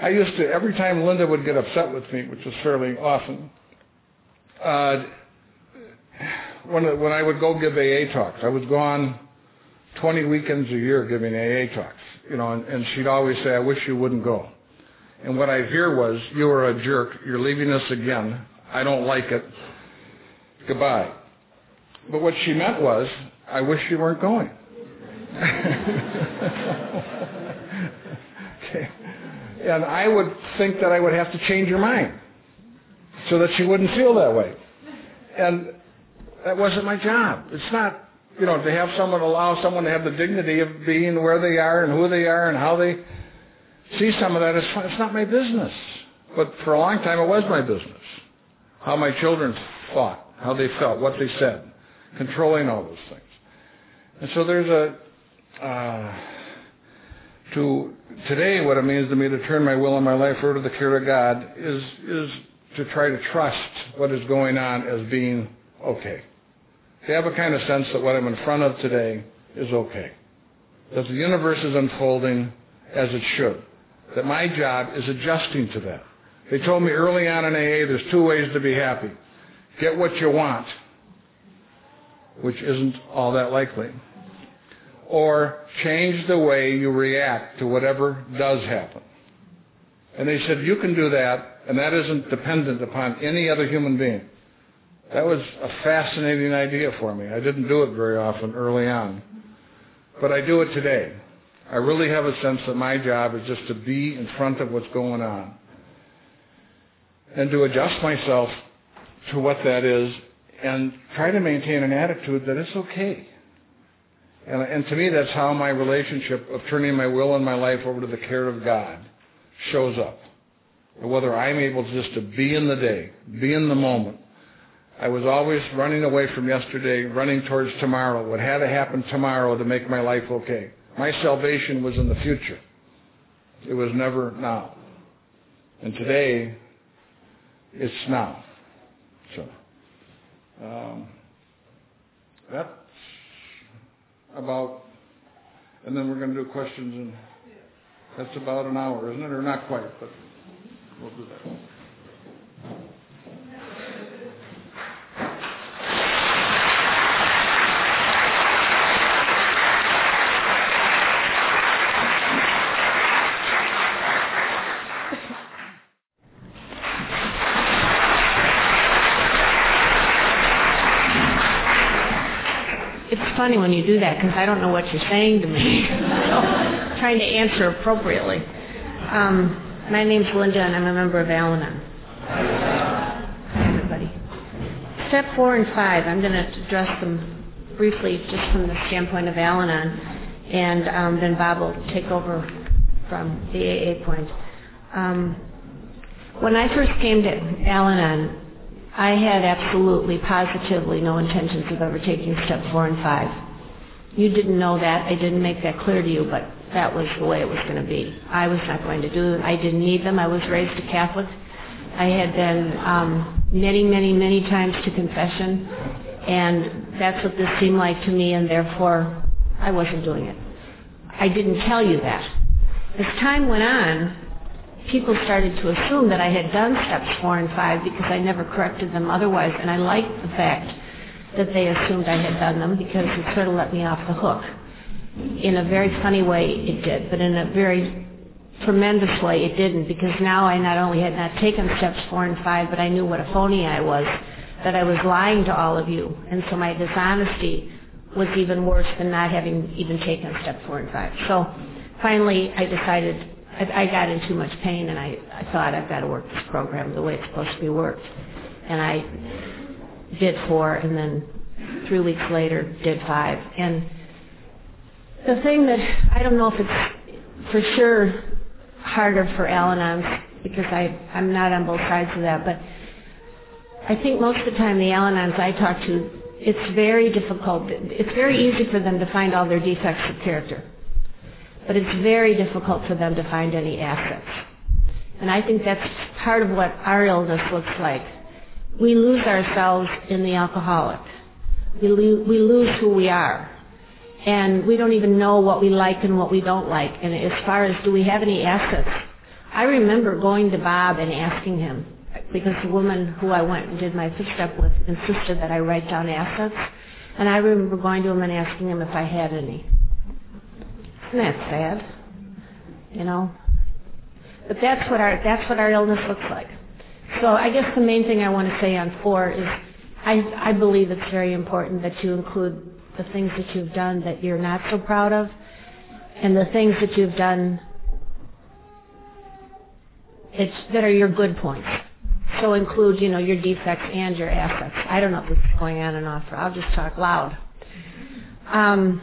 [0.00, 3.50] I used to, every time Linda would get upset with me, which was fairly often,
[4.62, 5.04] uh,
[6.68, 9.18] when, when I would go give AA talks, I was gone
[10.00, 11.96] 20 weekends a year giving AA talks,
[12.30, 14.48] you know, and, and she'd always say, I wish you wouldn't go.
[15.24, 18.40] And what I'd hear was, you are a jerk, you're leaving us again,
[18.72, 19.44] I don't like it,
[20.66, 21.12] goodbye.
[22.10, 23.08] But what she meant was,
[23.50, 24.50] I wish you weren't going.
[28.68, 28.88] okay.
[29.62, 32.14] And I would think that I would have to change your mind
[33.28, 34.54] so that she wouldn't feel that way.
[35.36, 35.74] And
[36.44, 37.46] that wasn't my job.
[37.50, 38.08] It's not,
[38.38, 41.58] you know, to have someone allow someone to have the dignity of being where they
[41.58, 42.96] are and who they are and how they
[43.98, 44.54] see some of that.
[44.54, 45.72] It's, it's not my business.
[46.34, 48.02] But for a long time, it was my business.
[48.80, 49.54] How my children
[49.92, 51.70] thought, how they felt, what they said
[52.16, 53.22] controlling all those things.
[54.20, 56.16] And so there's a, uh,
[57.54, 57.94] to,
[58.28, 60.60] today what it means to me to turn my will and my life over to
[60.60, 62.30] the care of God is, is
[62.84, 65.48] to try to trust what is going on as being
[65.84, 66.22] okay.
[67.06, 69.24] To have a kind of sense that what I'm in front of today
[69.56, 70.12] is okay.
[70.94, 72.52] That the universe is unfolding
[72.94, 73.62] as it should.
[74.16, 76.04] That my job is adjusting to that.
[76.50, 79.10] They told me early on in AA there's two ways to be happy.
[79.80, 80.66] Get what you want
[82.40, 83.90] which isn't all that likely.
[85.08, 89.02] Or change the way you react to whatever does happen.
[90.16, 93.96] And they said, you can do that, and that isn't dependent upon any other human
[93.96, 94.22] being.
[95.14, 97.28] That was a fascinating idea for me.
[97.28, 99.22] I didn't do it very often early on.
[100.20, 101.14] But I do it today.
[101.70, 104.72] I really have a sense that my job is just to be in front of
[104.72, 105.54] what's going on
[107.36, 108.50] and to adjust myself
[109.30, 110.12] to what that is
[110.64, 113.28] and try to maintain an attitude that it's okay.
[114.44, 117.86] And, and to me, that's how my relationship of turning my will and my life
[117.86, 118.98] over to the care of God
[119.70, 120.18] shows up.
[121.00, 124.18] Whether I'm able just to be in the day, be in the moment.
[125.00, 128.28] I was always running away from yesterday, running towards tomorrow.
[128.28, 130.72] What had to happen tomorrow to make my life okay.
[130.98, 132.60] My salvation was in the future.
[133.66, 134.76] It was never now.
[135.82, 136.54] And today,
[137.72, 138.44] it's now.
[139.34, 139.48] So,
[140.62, 141.08] um,
[142.52, 142.68] that's
[144.36, 144.82] about,
[145.86, 147.14] and then we're going to do questions, and
[148.18, 149.30] that's about an hour, isn't it?
[149.30, 150.10] Or not quite, but
[151.00, 151.58] we'll do that.
[173.12, 175.84] It's funny when you do that because I don't know what you're saying to me.
[175.88, 175.96] so,
[177.00, 178.36] trying to answer appropriately.
[179.10, 181.82] Um, my name's Linda, and I'm a member of Al-Anon.
[182.28, 184.08] Hi, everybody.
[185.08, 187.44] Step four and five, I'm going to address them
[187.76, 189.98] briefly just from the standpoint of Al-Anon,
[190.48, 192.40] and um, then Bob will take over
[193.08, 194.30] from the AA point.
[194.94, 195.34] Um,
[196.38, 198.40] when I first came to Al-Anon,
[198.96, 203.49] I had absolutely, positively no intentions of ever taking step four and five.
[204.16, 205.06] You didn't know that.
[205.06, 207.76] I didn't make that clear to you, but that was the way it was going
[207.76, 208.20] to be.
[208.28, 209.42] I was not going to do them.
[209.42, 210.18] I didn't need them.
[210.18, 211.26] I was raised a Catholic.
[211.94, 215.66] I had been um, many, many, many times to confession,
[216.26, 219.24] and that's what this seemed like to me, and therefore
[219.58, 220.36] I wasn't doing it.
[221.12, 222.22] I didn't tell you that.
[222.98, 224.16] As time went on,
[224.90, 228.44] people started to assume that I had done steps four and five because I never
[228.44, 230.79] corrected them otherwise, and I liked the fact
[231.36, 234.14] that they assumed I had done them because it sort of let me off the
[234.14, 234.42] hook.
[235.42, 238.06] In a very funny way, it did, but in a very
[238.64, 242.42] tremendous way, it didn't because now I not only had not taken steps four and
[242.44, 244.06] five, but I knew what a phony I was,
[244.64, 247.72] that I was lying to all of you, and so my dishonesty
[248.16, 251.12] was even worse than not having even taken step four and five.
[251.28, 251.46] So
[252.02, 255.88] finally, I decided I, I got in too much pain, and I, I thought I've
[255.88, 258.04] got to work this program the way it's supposed to be worked.
[258.68, 259.59] And I
[260.18, 261.24] did four, and then
[261.88, 263.38] three weeks later did five.
[263.56, 263.88] And
[265.26, 265.78] the thing that
[266.14, 268.24] I don't know if it's for sure
[268.80, 272.58] harder for Al-Anons because I I'm not on both sides of that, but
[273.88, 277.64] I think most of the time the Al-Anons I talk to, it's very difficult.
[277.70, 280.64] It's very easy for them to find all their defects of character
[281.70, 284.26] but it's very difficult for them to find any assets.
[285.20, 285.88] And I think that's
[286.18, 288.02] part of what our illness looks like.
[288.78, 291.00] We lose ourselves in the alcoholic.
[291.80, 293.50] We, lo- we lose who we are.
[294.26, 296.92] And we don't even know what we like and what we don't like.
[297.02, 298.88] And as far as do we have any assets,
[299.52, 301.86] I remember going to Bob and asking him,
[302.32, 305.58] because the woman who I went and did my fifth step with insisted that I
[305.60, 306.54] write down assets.
[307.18, 309.66] And I remember going to him and asking him if I had any.
[311.08, 311.94] Isn't that sad?
[312.92, 313.30] You know?
[314.46, 316.48] But that's what our that's what our illness looks like.
[317.20, 319.46] So I guess the main thing I want to say on four is
[320.04, 324.22] I I believe it's very important that you include the things that you've done that
[324.22, 325.28] you're not so proud of
[326.16, 327.60] and the things that you've done
[330.32, 331.66] it's that are your good points.
[332.40, 334.74] So include, you know, your defects and your assets.
[334.88, 336.24] I don't know if this is going on and off.
[336.30, 337.36] I'll just talk loud.
[338.46, 339.02] Um,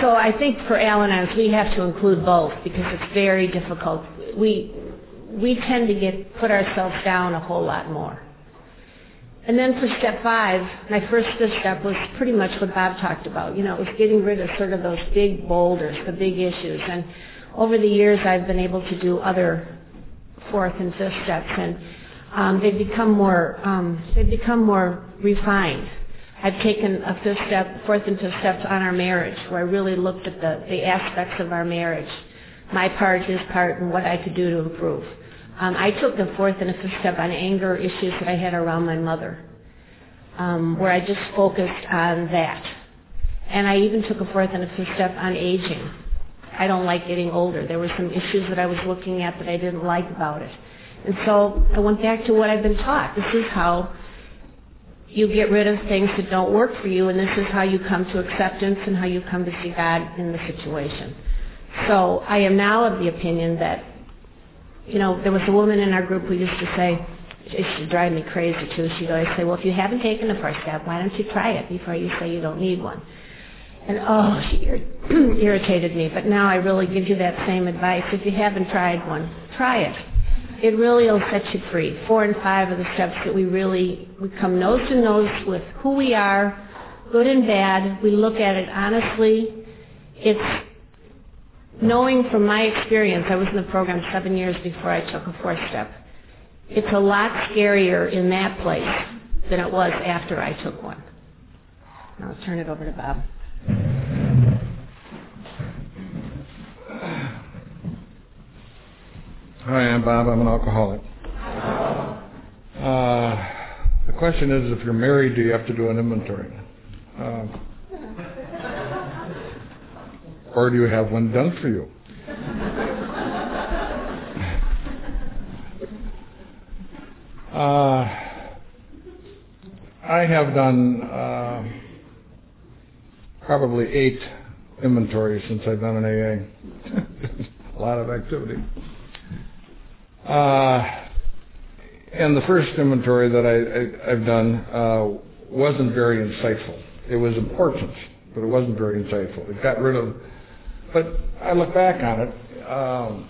[0.00, 4.04] so I think for Al-Anons, we have to include both because it's very difficult.
[4.36, 4.74] We
[5.28, 8.22] we tend to get put ourselves down a whole lot more.
[9.46, 10.60] And then for step five,
[10.90, 13.56] my first step was pretty much what Bob talked about.
[13.56, 16.80] You know, it was getting rid of sort of those big boulders, the big issues.
[16.88, 17.04] And
[17.54, 19.78] over the years, I've been able to do other
[20.50, 21.78] fourth and fifth steps, and
[22.34, 25.88] um, they've become more um, they've become more refined.
[26.42, 29.96] I've taken a fifth step, fourth and fifth steps on our marriage, where I really
[29.96, 32.10] looked at the, the aspects of our marriage,
[32.72, 35.04] my part, his part, and what I could do to improve.
[35.60, 38.54] Um, I took the fourth and a fifth step on anger issues that I had
[38.54, 39.38] around my mother.
[40.38, 42.64] um, where I just focused on that.
[43.48, 45.90] And I even took a fourth and a fifth step on aging.
[46.58, 47.66] I don't like getting older.
[47.66, 50.52] There were some issues that I was looking at that I didn't like about it.
[51.06, 53.16] And so I went back to what I've been taught.
[53.16, 53.94] This is how
[55.08, 57.78] you get rid of things that don't work for you, and this is how you
[57.88, 61.16] come to acceptance and how you come to see God in the situation.
[61.88, 63.84] So I am now of the opinion that,
[64.86, 67.06] you know, there was a woman in our group who used to say,
[67.46, 68.88] it should drive me crazy too.
[68.98, 71.52] She'd always say, well, if you haven't taken the first step, why don't you try
[71.52, 73.00] it before you say you don't need one?
[73.86, 74.66] And oh, she
[75.40, 76.08] irritated me.
[76.08, 78.02] But now I really give you that same advice.
[78.12, 79.96] If you haven't tried one, try it.
[80.62, 82.00] It really will set you free.
[82.08, 85.62] Four and five are the steps that we really, we come nose to nose with
[85.82, 86.68] who we are,
[87.12, 88.02] good and bad.
[88.02, 89.66] We look at it honestly.
[90.16, 90.66] It's
[91.82, 95.36] knowing from my experience, I was in the program seven years before I took a
[95.42, 95.90] fourth step
[96.68, 98.82] it's a lot scarier in that place
[99.48, 101.02] than it was after I took one.
[102.22, 103.22] I'll turn it over to Bob.
[109.60, 110.28] Hi, I'm Bob.
[110.28, 111.00] I'm an alcoholic.
[112.78, 113.48] Uh,
[114.06, 116.52] the question is, if you're married, do you have to do an inventory?
[117.18, 117.46] Uh,
[120.56, 121.88] or do you have one done for you?
[127.52, 128.08] Uh,
[130.02, 131.62] I have done uh,
[133.42, 134.20] probably eight
[134.82, 137.78] inventories since I've been in AA.
[137.78, 138.62] A lot of activity.
[140.26, 141.02] Uh,
[142.12, 145.08] and the first inventory that I, have done uh,
[145.50, 146.82] wasn't very insightful.
[147.08, 147.92] It was important,
[148.34, 149.48] but it wasn't very insightful.
[149.50, 150.16] It got rid of,
[150.96, 152.66] but I look back on it.
[152.66, 153.28] Um,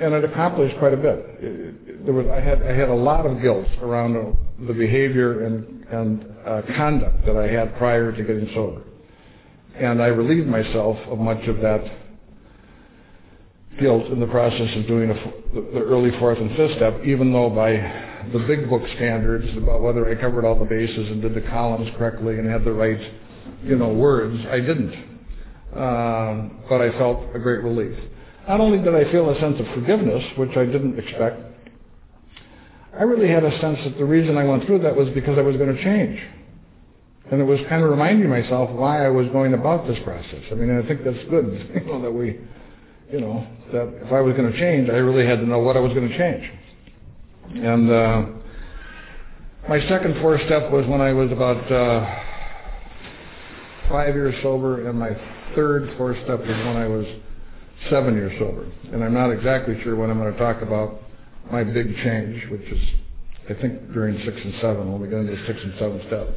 [0.00, 2.04] and it accomplished quite a bit.
[2.04, 4.36] There was, I had I had a lot of guilt around
[4.66, 8.82] the behavior and and uh, conduct that I had prior to getting sober,
[9.74, 11.84] and I relieved myself of much of that
[13.80, 15.14] guilt in the process of doing a,
[15.54, 17.72] the early fourth and fifth step, even though by
[18.32, 21.88] the big book standards about whether I covered all the bases and did the columns
[21.96, 23.00] correctly and had the right,
[23.64, 25.17] you know, words, I didn't.
[25.74, 27.96] Um, but I felt a great relief.
[28.48, 31.42] Not only did I feel a sense of forgiveness, which I didn't expect,
[32.98, 35.42] I really had a sense that the reason I went through that was because I
[35.42, 36.20] was going to change.
[37.30, 40.42] And it was kind of reminding myself why I was going about this process.
[40.50, 42.40] I mean, I think that's good, you know, that we,
[43.12, 45.76] you know, that if I was going to change, I really had to know what
[45.76, 46.50] I was going to change.
[47.54, 48.26] And uh,
[49.68, 52.22] my second four step was when I was about uh,
[53.90, 55.10] five years sober, and my
[55.54, 57.06] third four step was when I was
[57.90, 58.66] seven years sober.
[58.92, 61.00] And I'm not exactly sure when I'm going to talk about
[61.50, 62.80] my big change, which is,
[63.48, 66.28] I think, during six and seven, when we get into the six and seven step.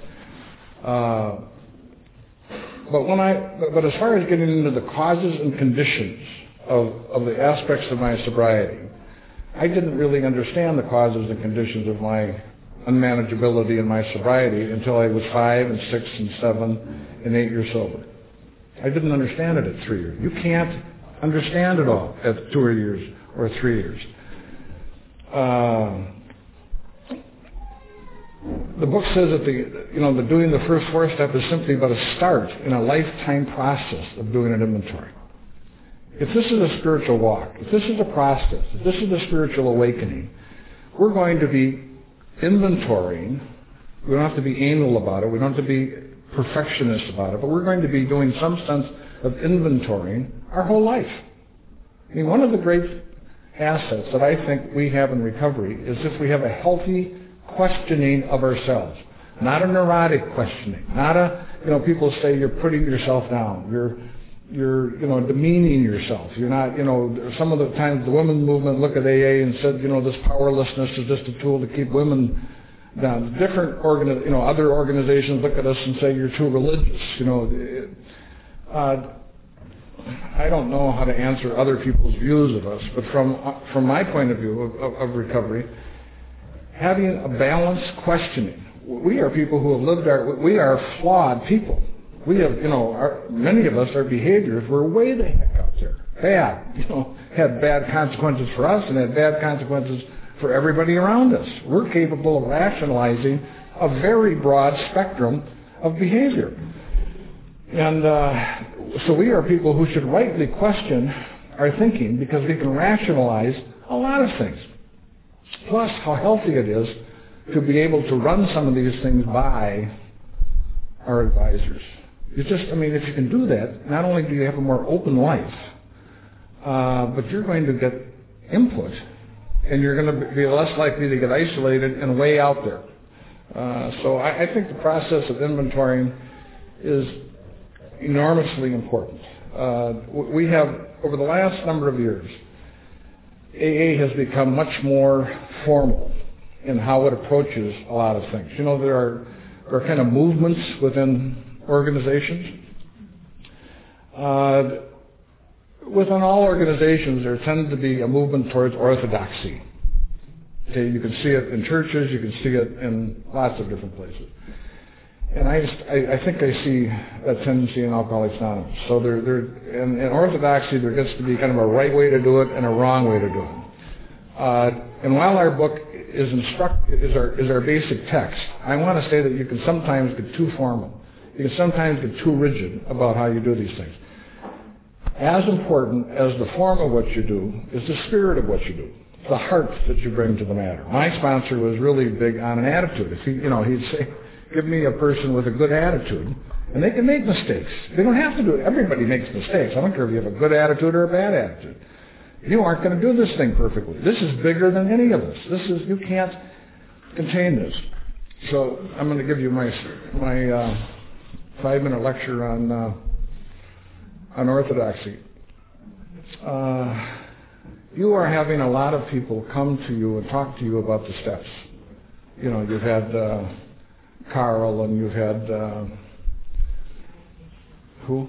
[0.84, 1.38] Uh,
[2.92, 3.34] but when I,
[3.74, 6.28] but as far as getting into the causes and conditions
[6.68, 8.90] of, of the aspects of my sobriety,
[9.56, 12.42] I didn't really understand the causes and conditions of my
[12.88, 17.72] unmanageability and my sobriety until I was five and six and seven and eight years
[17.74, 18.04] sober.
[18.84, 20.20] I didn't understand it at three years.
[20.22, 20.84] You can't
[21.22, 24.02] understand it all at two years or three years.
[25.32, 26.02] Uh,
[28.80, 31.76] the book says that the you know the doing the first four step is simply
[31.76, 35.12] but a start in a lifetime process of doing an inventory.
[36.20, 39.26] If this is a spiritual walk, if this is a process, if this is a
[39.28, 40.32] spiritual awakening,
[40.98, 41.84] we're going to be
[42.44, 43.48] inventorying.
[44.08, 45.28] We don't have to be anal about it.
[45.28, 48.58] We don't have to be perfectionists about it, but we're going to be doing some
[48.68, 48.86] sense
[49.24, 51.12] of inventorying our whole life.
[52.10, 53.04] I mean, one of the great
[53.60, 57.16] assets that I think we have in recovery is if we have a healthy
[57.56, 58.98] questioning of ourselves,
[59.42, 63.98] not a neurotic questioning, not a, you know, people say you're putting yourself down, you're,
[64.52, 66.32] you're, you know, demeaning yourself.
[66.36, 69.56] You're not, you know, some of the times the women's movement look at AA and
[69.62, 72.50] said, you know, this powerlessness is just a tool to keep women
[73.00, 73.34] down.
[73.34, 77.02] Different organi- you know, other organizations look at us and say you're too religious.
[77.20, 77.90] You know,
[78.74, 79.14] uh,
[80.38, 84.04] I don't know how to answer other people's views of us, but from from my
[84.04, 85.70] point of view of, of, of recovery,
[86.74, 88.66] having a balanced questioning.
[88.84, 90.36] We are people who have lived our.
[90.36, 91.82] We are flawed people.
[92.26, 95.74] We have, you know, our, many of us, our behaviors were way the heck out
[95.80, 96.76] there, bad.
[96.76, 100.04] You know, had bad consequences for us and had bad consequences
[100.42, 101.48] for everybody around us.
[101.66, 103.46] We're capable of rationalizing
[103.80, 105.44] a very broad spectrum
[105.82, 106.58] of behavior.
[107.72, 108.56] And uh,
[109.08, 111.08] so we are people who should rightly question
[111.58, 113.56] our thinking because we can rationalize
[113.90, 114.60] a lot of things.
[115.70, 116.88] Plus, how healthy it is
[117.54, 119.92] to be able to run some of these things by
[121.06, 121.82] our advisors.
[122.36, 124.62] You just, I mean, if you can do that, not only do you have a
[124.62, 125.54] more open life,
[126.66, 127.94] uh, but you're going to get
[128.52, 128.92] input,
[129.70, 132.84] and you're going to be less likely to get isolated and way out there.
[133.56, 136.18] Uh, so I, I think the process of inventorying
[136.84, 137.06] is
[138.00, 139.22] enormously important.
[139.56, 140.68] Uh, we have,
[141.04, 142.30] over the last number of years,
[143.54, 146.12] AA has become much more formal
[146.64, 148.50] in how it approaches a lot of things.
[148.58, 149.28] You know, there are,
[149.66, 152.60] there are kind of movements within organizations.
[154.16, 154.64] Uh,
[155.88, 159.62] within all organizations, there tends to be a movement towards orthodoxy.
[160.70, 163.96] Okay, you can see it in churches, you can see it in lots of different
[163.96, 164.30] places.
[165.36, 166.88] And I, just, I, I think I see
[167.26, 168.78] that tendency in Alcoholics Anonymous.
[168.88, 172.10] So there, there, in, in orthodoxy, there gets to be kind of a right way
[172.10, 173.62] to do it and a wrong way to do it.
[174.38, 174.72] Uh,
[175.04, 179.10] and while our book is instruct is our is our basic text, I want to
[179.10, 181.00] say that you can sometimes get too formal.
[181.38, 183.94] You can sometimes get too rigid about how you do these things.
[185.22, 188.74] As important as the form of what you do is the spirit of what you
[188.74, 188.92] do,
[189.30, 190.84] the heart that you bring to the matter.
[190.86, 193.14] My sponsor was really big on an attitude.
[193.14, 194.08] If he, you know, he'd say,
[194.52, 196.36] "Give me a person with a good attitude."
[196.74, 197.70] And they can make mistakes.
[197.96, 198.66] They don't have to do it.
[198.66, 199.76] Everybody makes mistakes.
[199.78, 201.76] I don't care if you have a good attitude or a bad attitude.
[202.48, 204.00] You aren't going to do this thing perfectly.
[204.00, 205.38] This is bigger than any of us.
[205.52, 206.34] This is you can't
[207.16, 207.76] contain this.
[208.50, 209.70] So I'm going to give you my
[210.16, 210.88] my uh,
[211.62, 212.94] five minute lecture on uh,
[214.36, 215.20] on orthodoxy.
[216.46, 217.18] Uh,
[217.96, 221.06] you are having a lot of people come to you and talk to you about
[221.08, 221.48] the steps.
[222.42, 223.44] You know, you've had uh,
[224.32, 225.86] Carl and you've had uh,
[228.08, 228.28] who?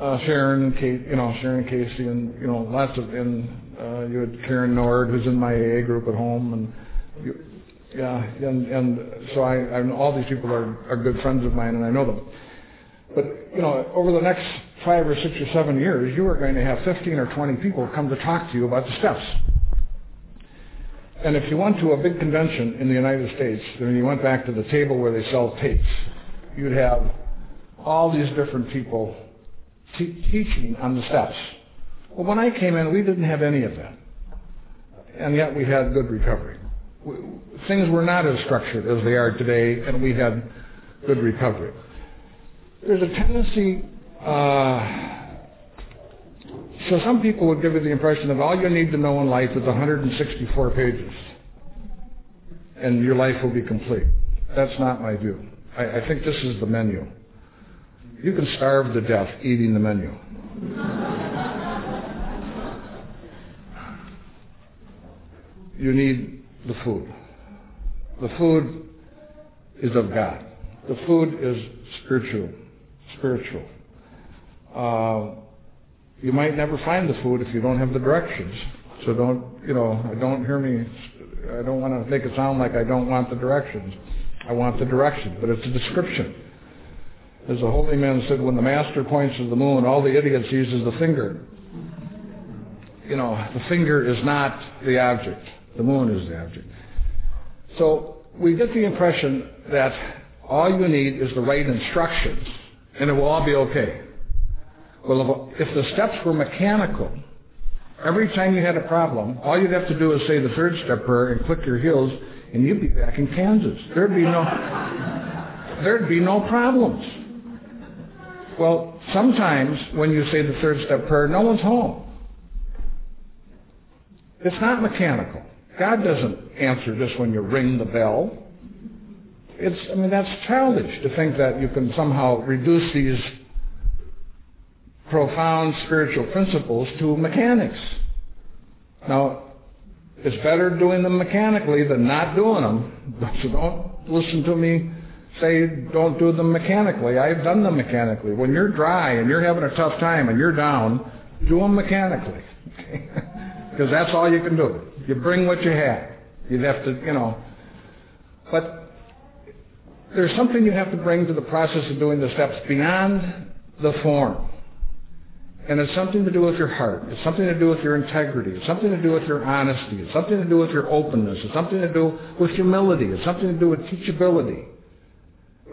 [0.00, 3.48] uh, Sharon Kate, you know, Sharon Casey, and you know, lots of, and
[3.78, 7.44] uh, you had Karen Nord, who's in my AA group at home, and you,
[7.94, 11.76] yeah, and and so I, I all these people are are good friends of mine,
[11.76, 12.28] and I know them.
[13.14, 14.44] But you know, over the next
[14.84, 17.88] five or six or seven years, you are going to have 15 or 20 people
[17.94, 19.24] come to talk to you about the steps.
[21.24, 24.22] And if you went to a big convention in the United States, and you went
[24.22, 25.86] back to the table where they sell tapes,
[26.56, 27.10] you'd have
[27.82, 29.16] all these different people
[29.96, 31.36] teaching on the steps.
[32.10, 33.94] Well, when I came in, we didn't have any of that.
[35.18, 36.58] And yet we had good recovery.
[37.68, 40.42] Things were not as structured as they are today, and we had
[41.06, 41.72] good recovery.
[42.86, 43.82] There's a tendency,
[44.20, 45.14] uh,
[46.90, 49.30] so some people would give you the impression that all you need to know in
[49.30, 51.10] life is 164 pages,
[52.76, 54.04] and your life will be complete.
[54.54, 55.48] That's not my view.
[55.78, 57.06] I, I think this is the menu.
[58.22, 60.14] You can starve to death eating the menu.
[65.78, 67.10] you need the food.
[68.20, 68.90] The food
[69.82, 70.44] is of God.
[70.86, 71.56] The food is
[72.04, 72.50] spiritual.
[73.18, 73.62] Spiritual.
[74.74, 75.40] Uh,
[76.20, 78.54] you might never find the food if you don't have the directions.
[79.04, 80.88] So don't, you know, don't hear me.
[81.58, 83.94] I don't want to make it sound like I don't want the directions.
[84.48, 86.34] I want the direction, but it's a description.
[87.48, 90.50] As the holy man said, when the master points to the moon, all the idiots
[90.50, 91.40] uses the finger.
[93.06, 95.46] You know, the finger is not the object.
[95.76, 96.66] The moon is the object.
[97.78, 102.46] So we get the impression that all you need is the right instructions,
[102.98, 104.02] and it will all be okay.
[105.06, 107.10] Well, if the steps were mechanical,
[108.04, 110.74] every time you had a problem, all you'd have to do is say the third
[110.84, 112.12] step prayer and click your heels,
[112.52, 113.78] and you'd be back in Kansas.
[113.94, 114.44] There'd be no,
[115.82, 117.04] there'd be no problems.
[118.58, 122.02] Well, sometimes when you say the third step prayer, no one's home.
[124.40, 125.42] It's not mechanical.
[125.78, 128.43] God doesn't answer just when you ring the bell.
[129.56, 133.20] It's, I mean, that's childish to think that you can somehow reduce these
[135.10, 137.78] profound spiritual principles to mechanics.
[139.08, 139.42] Now,
[140.18, 142.90] it's better doing them mechanically than not doing them.
[143.42, 144.90] So don't listen to me
[145.40, 147.18] say don't do them mechanically.
[147.18, 148.32] I've done them mechanically.
[148.32, 151.10] When you're dry and you're having a tough time and you're down,
[151.48, 152.42] do them mechanically.
[153.70, 154.80] Because that's all you can do.
[155.06, 156.10] You bring what you have.
[156.48, 157.36] You'd have to, you know.
[158.50, 158.83] But
[160.14, 163.50] there's something you have to bring to the process of doing the steps beyond
[163.82, 164.50] the form.
[165.68, 167.04] And it's something to do with your heart.
[167.08, 168.50] It's something to do with your integrity.
[168.52, 170.02] It's something to do with your honesty.
[170.02, 171.38] It's something to do with your openness.
[171.42, 173.06] It's something to do with humility.
[173.06, 174.66] It's something to do with teachability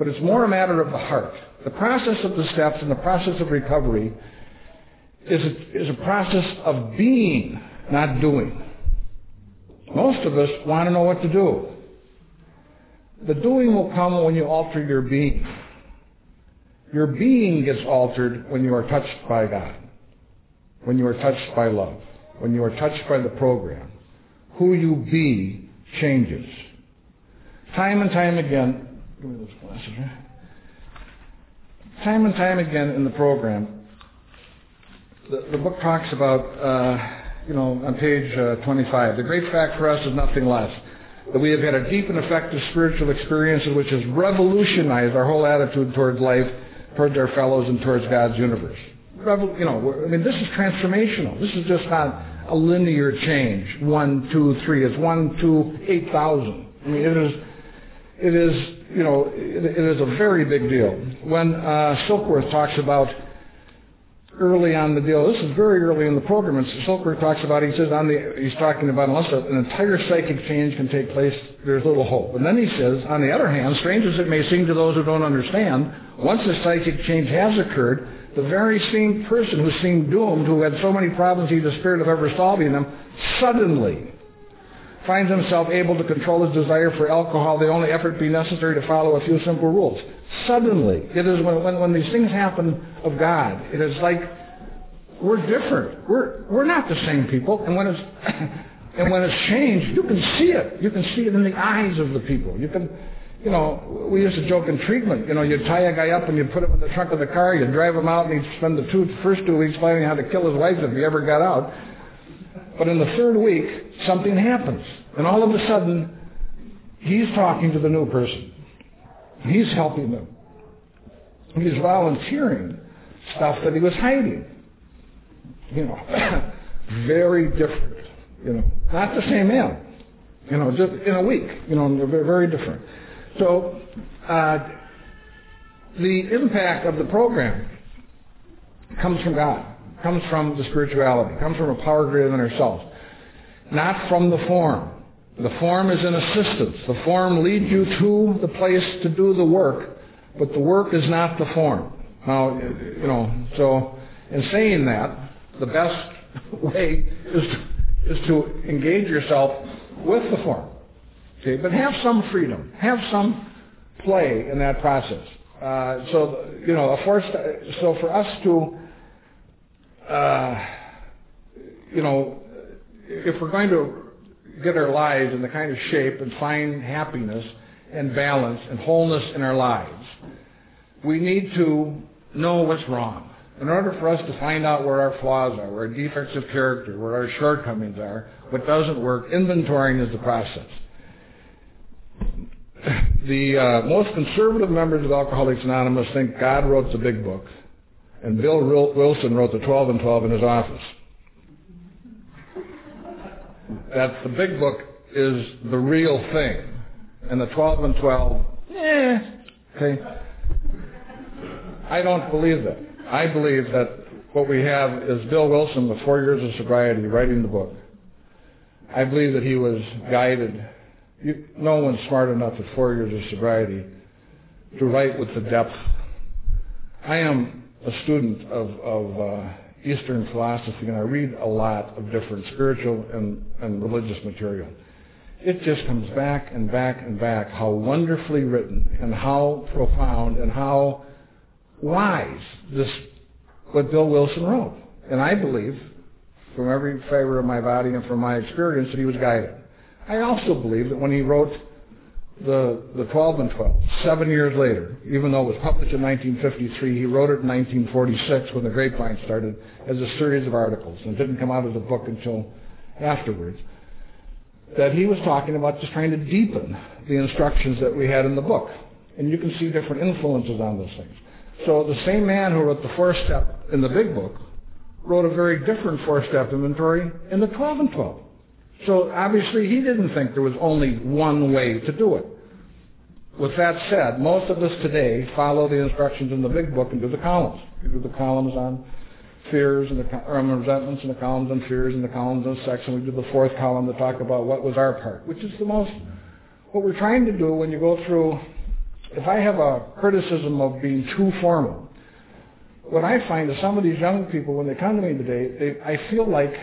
[0.01, 1.31] but it's more a matter of the heart.
[1.63, 4.11] The process of the steps and the process of recovery
[5.27, 7.61] is a, is a process of being,
[7.91, 8.63] not doing.
[9.93, 11.67] Most of us want to know what to do.
[13.27, 15.45] The doing will come when you alter your being.
[16.91, 19.75] Your being gets altered when you are touched by God,
[20.83, 22.01] when you are touched by love,
[22.39, 23.91] when you are touched by the program.
[24.57, 25.69] Who you be
[25.99, 26.45] changes.
[27.75, 29.93] Time and time again, give me those glasses?
[32.03, 33.85] Time and time again in the program,
[35.29, 36.97] the, the book talks about, uh,
[37.47, 40.71] you know, on page uh, 25, the great fact for us is nothing less
[41.33, 45.45] that we have had a deep and effective spiritual experience which has revolutionized our whole
[45.45, 46.49] attitude towards life,
[46.95, 48.77] towards our fellows, and towards God's universe.
[49.17, 51.39] Revol- you know, I mean, this is transformational.
[51.39, 53.81] This is just not a linear change.
[53.81, 54.85] One, two, three.
[54.85, 56.67] It's one, two, eight thousand.
[56.85, 57.31] I mean, it is,
[58.17, 60.91] it is, you know, it, it is a very big deal.
[61.23, 63.07] When uh, Silkworth talks about
[64.41, 65.31] early on the deal.
[65.31, 66.57] This is very early in the program.
[66.57, 70.45] And Silkworth talks about, he says, on the, he's talking about unless an entire psychic
[70.47, 71.33] change can take place,
[71.63, 72.35] there's little hope.
[72.35, 74.95] And then he says, on the other hand, strange as it may seem to those
[74.95, 80.09] who don't understand, once a psychic change has occurred, the very same person who seemed
[80.09, 82.85] doomed, who had so many problems he despaired of ever solving them,
[83.39, 84.11] suddenly
[85.05, 88.87] finds himself able to control his desire for alcohol, the only effort be necessary to
[88.87, 89.99] follow a few simple rules.
[90.47, 94.21] Suddenly, it is when, when, when these things happen of God, it is like
[95.21, 96.09] we're different.
[96.09, 97.63] We're, we're not the same people.
[97.65, 97.99] And when it's,
[98.97, 100.81] and when it's changed, you can see it.
[100.81, 102.57] You can see it in the eyes of the people.
[102.59, 102.89] You can,
[103.43, 105.27] you know, we used to joke in treatment.
[105.27, 107.19] You know, you tie a guy up and you put him in the trunk of
[107.19, 110.03] the car, you drive him out, and he'd spend the two, first two weeks planning
[110.03, 111.71] how to kill his wife if he ever got out.
[112.77, 113.65] But in the third week,
[114.07, 114.85] something happens.
[115.17, 116.17] And all of a sudden,
[116.99, 118.53] he's talking to the new person.
[119.41, 120.27] He's helping them.
[121.55, 122.79] He's volunteering
[123.35, 124.45] stuff that he was hiding.
[125.71, 126.51] You know,
[127.07, 127.97] very different.
[128.45, 129.85] You know, not the same man.
[130.49, 131.47] You know, just in a week.
[131.67, 132.81] You know, they're very different.
[133.39, 133.81] So,
[134.27, 134.69] uh,
[135.99, 137.69] the impact of the program
[139.01, 139.70] comes from God
[140.03, 142.83] comes from the spirituality, comes from a power greater than ourselves,
[143.71, 144.89] not from the form.
[145.37, 146.77] The form is an assistance.
[146.87, 149.97] The form leads you to the place to do the work,
[150.37, 151.93] but the work is not the form.
[152.27, 153.95] Now, you know, so
[154.29, 156.13] in saying that, the best
[156.61, 159.65] way is to, is to engage yourself
[160.05, 160.69] with the form.
[161.41, 163.51] Okay, but have some freedom, have some
[164.03, 165.25] play in that process.
[165.61, 168.77] Uh, so, you know, a so for us to
[171.93, 172.41] you know,
[173.07, 174.11] if we're going to
[174.63, 177.45] get our lives in the kind of shape and find happiness
[177.93, 180.05] and balance and wholeness in our lives,
[181.03, 182.01] we need to
[182.33, 183.29] know what's wrong.
[183.59, 186.43] In order for us to find out where our flaws are, where our defects of
[186.51, 190.67] character, where our shortcomings are, what doesn't work, inventorying is the process.
[193.27, 197.45] The uh, most conservative members of Alcoholics Anonymous think God wrote the big book
[198.23, 198.63] and Bill
[198.93, 200.81] Wilson wrote the 12 and 12 in his office.
[203.95, 204.79] That the big book
[205.15, 206.67] is the real thing,
[207.29, 208.45] and the 12 and 12,
[208.75, 209.19] eh,
[209.75, 210.01] okay.
[211.89, 212.77] I don't believe that.
[213.09, 217.41] I believe that what we have is Bill Wilson with four years of sobriety writing
[217.41, 217.73] the book.
[218.95, 220.65] I believe that he was guided.
[221.21, 223.85] You, no one's smart enough at four years of sobriety
[224.79, 225.75] to write with the depth.
[227.05, 229.53] I am a student of, of uh,
[229.83, 234.67] Eastern philosophy, and I read a lot of different spiritual and, and religious material.
[235.39, 240.51] It just comes back and back and back how wonderfully written and how profound and
[240.51, 241.05] how
[241.81, 242.41] wise
[242.71, 242.89] this
[243.71, 244.77] what Bill Wilson wrote.
[245.09, 245.81] And I believe,
[246.55, 249.49] from every fiber of my body and from my experience, that he was guided.
[250.07, 251.53] I also believe that when he wrote
[252.45, 256.97] the, the 12 and 12, seven years later, even though it was published in 1953,
[256.97, 259.55] he wrote it in 1946 when the Grapevine started
[259.87, 262.51] as a series of articles and didn't come out as a book until
[262.99, 263.59] afterwards,
[264.77, 266.77] that he was talking about just trying to deepen
[267.07, 268.69] the instructions that we had in the book.
[269.17, 271.15] And you can see different influences on those things.
[271.65, 274.35] So the same man who wrote the four step in the big book
[275.03, 278.21] wrote a very different four step inventory in the 12 and 12.
[278.87, 282.25] So obviously he didn't think there was only one way to do it.
[283.39, 287.01] With that said, most of us today follow the instructions in the big book and
[287.01, 287.61] do the columns.
[287.81, 288.85] We do the columns on
[289.49, 292.83] fears and the or resentments and the columns on fears and the columns on sex,
[292.85, 295.51] and we do the fourth column to talk about what was our part, which is
[295.59, 295.91] the most
[296.71, 298.39] what we're trying to do when you go through.
[299.13, 301.89] If I have a criticism of being too formal,
[302.83, 305.57] what I find is some of these young people when they come to me today,
[305.57, 306.53] they, I feel like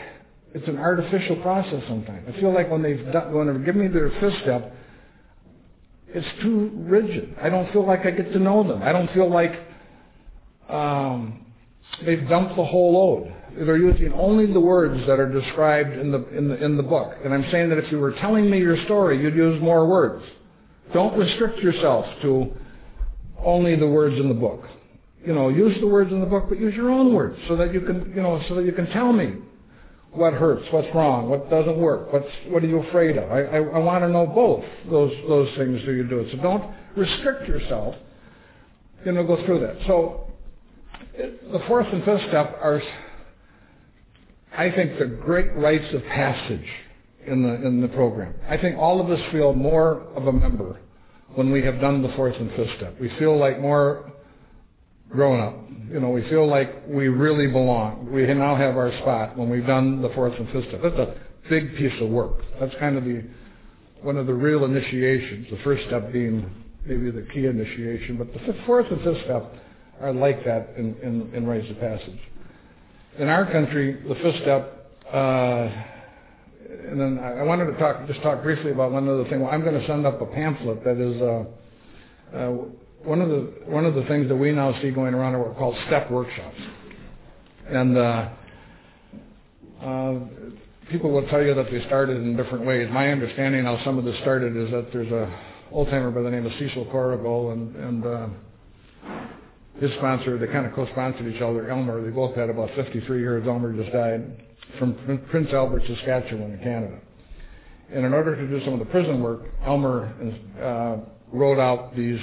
[0.55, 2.27] it's an artificial process sometimes.
[2.29, 4.75] I feel like when they've done, when they've given me their fifth step,
[6.15, 7.37] it's too rigid.
[7.41, 8.83] I don't feel like I get to know them.
[8.83, 9.53] I don't feel like
[10.69, 11.45] um,
[12.05, 13.35] they've dumped the whole load.
[13.67, 17.15] They're using only the words that are described in the, in the, in the book.
[17.25, 20.25] And I'm saying that if you were telling me your story, you'd use more words.
[20.93, 22.53] Don't restrict yourself to
[23.45, 24.65] only the words in the book.
[25.25, 27.75] You know, use the words in the book, but use your own words so that
[27.75, 29.35] you can, you know, so that you can tell me
[30.13, 33.31] what hurts, what's wrong, what doesn't work, what's, what are you afraid of.
[33.31, 36.27] I, I, I want to know both those, those things so you do.
[36.33, 37.95] So don't restrict yourself.
[39.05, 39.77] You know, go through that.
[39.87, 40.33] So
[41.15, 42.83] it, the fourth and fifth step are,
[44.57, 46.67] I think, the great rites of passage
[47.27, 48.35] in the, in the program.
[48.49, 50.81] I think all of us feel more of a member
[51.35, 52.99] when we have done the fourth and fifth step.
[53.01, 54.11] We feel like more
[55.11, 55.55] grown up.
[55.91, 58.11] You know, we feel like we really belong.
[58.13, 60.83] We now have our spot when we've done the fourth and fifth step.
[60.83, 61.15] That's a
[61.49, 62.43] big piece of work.
[62.61, 63.25] That's kind of the
[64.03, 65.47] one of the real initiations.
[65.51, 66.49] The first step being
[66.85, 69.53] maybe the key initiation, but the fourth and fifth step
[70.01, 72.21] are like that in, in, in rites of passage.
[73.19, 75.69] In our country, the fifth step, uh,
[76.91, 79.41] and then I wanted to talk just talk briefly about one other thing.
[79.41, 81.23] Well, I'm going to send up a pamphlet that is.
[81.23, 82.57] Uh, uh,
[83.05, 85.49] one of the one of the things that we now see going around are what
[85.49, 86.59] are called step workshops,
[87.69, 88.29] and uh,
[89.83, 90.15] uh,
[90.91, 92.89] people will tell you that they started in different ways.
[92.93, 95.33] My understanding how some of this started is that there's a
[95.71, 98.29] old timer by the name of Cecil Corrigal and and uh,
[99.81, 100.39] his sponsor.
[100.39, 101.71] They kind of co-sponsored each other.
[101.71, 102.03] Elmer.
[102.03, 103.47] They both had about 53 years.
[103.47, 104.45] Elmer just died
[104.79, 106.99] from Prince Albert, Saskatchewan, in Canada.
[107.93, 110.13] And in order to do some of the prison work, Elmer
[110.61, 112.21] uh, wrote out these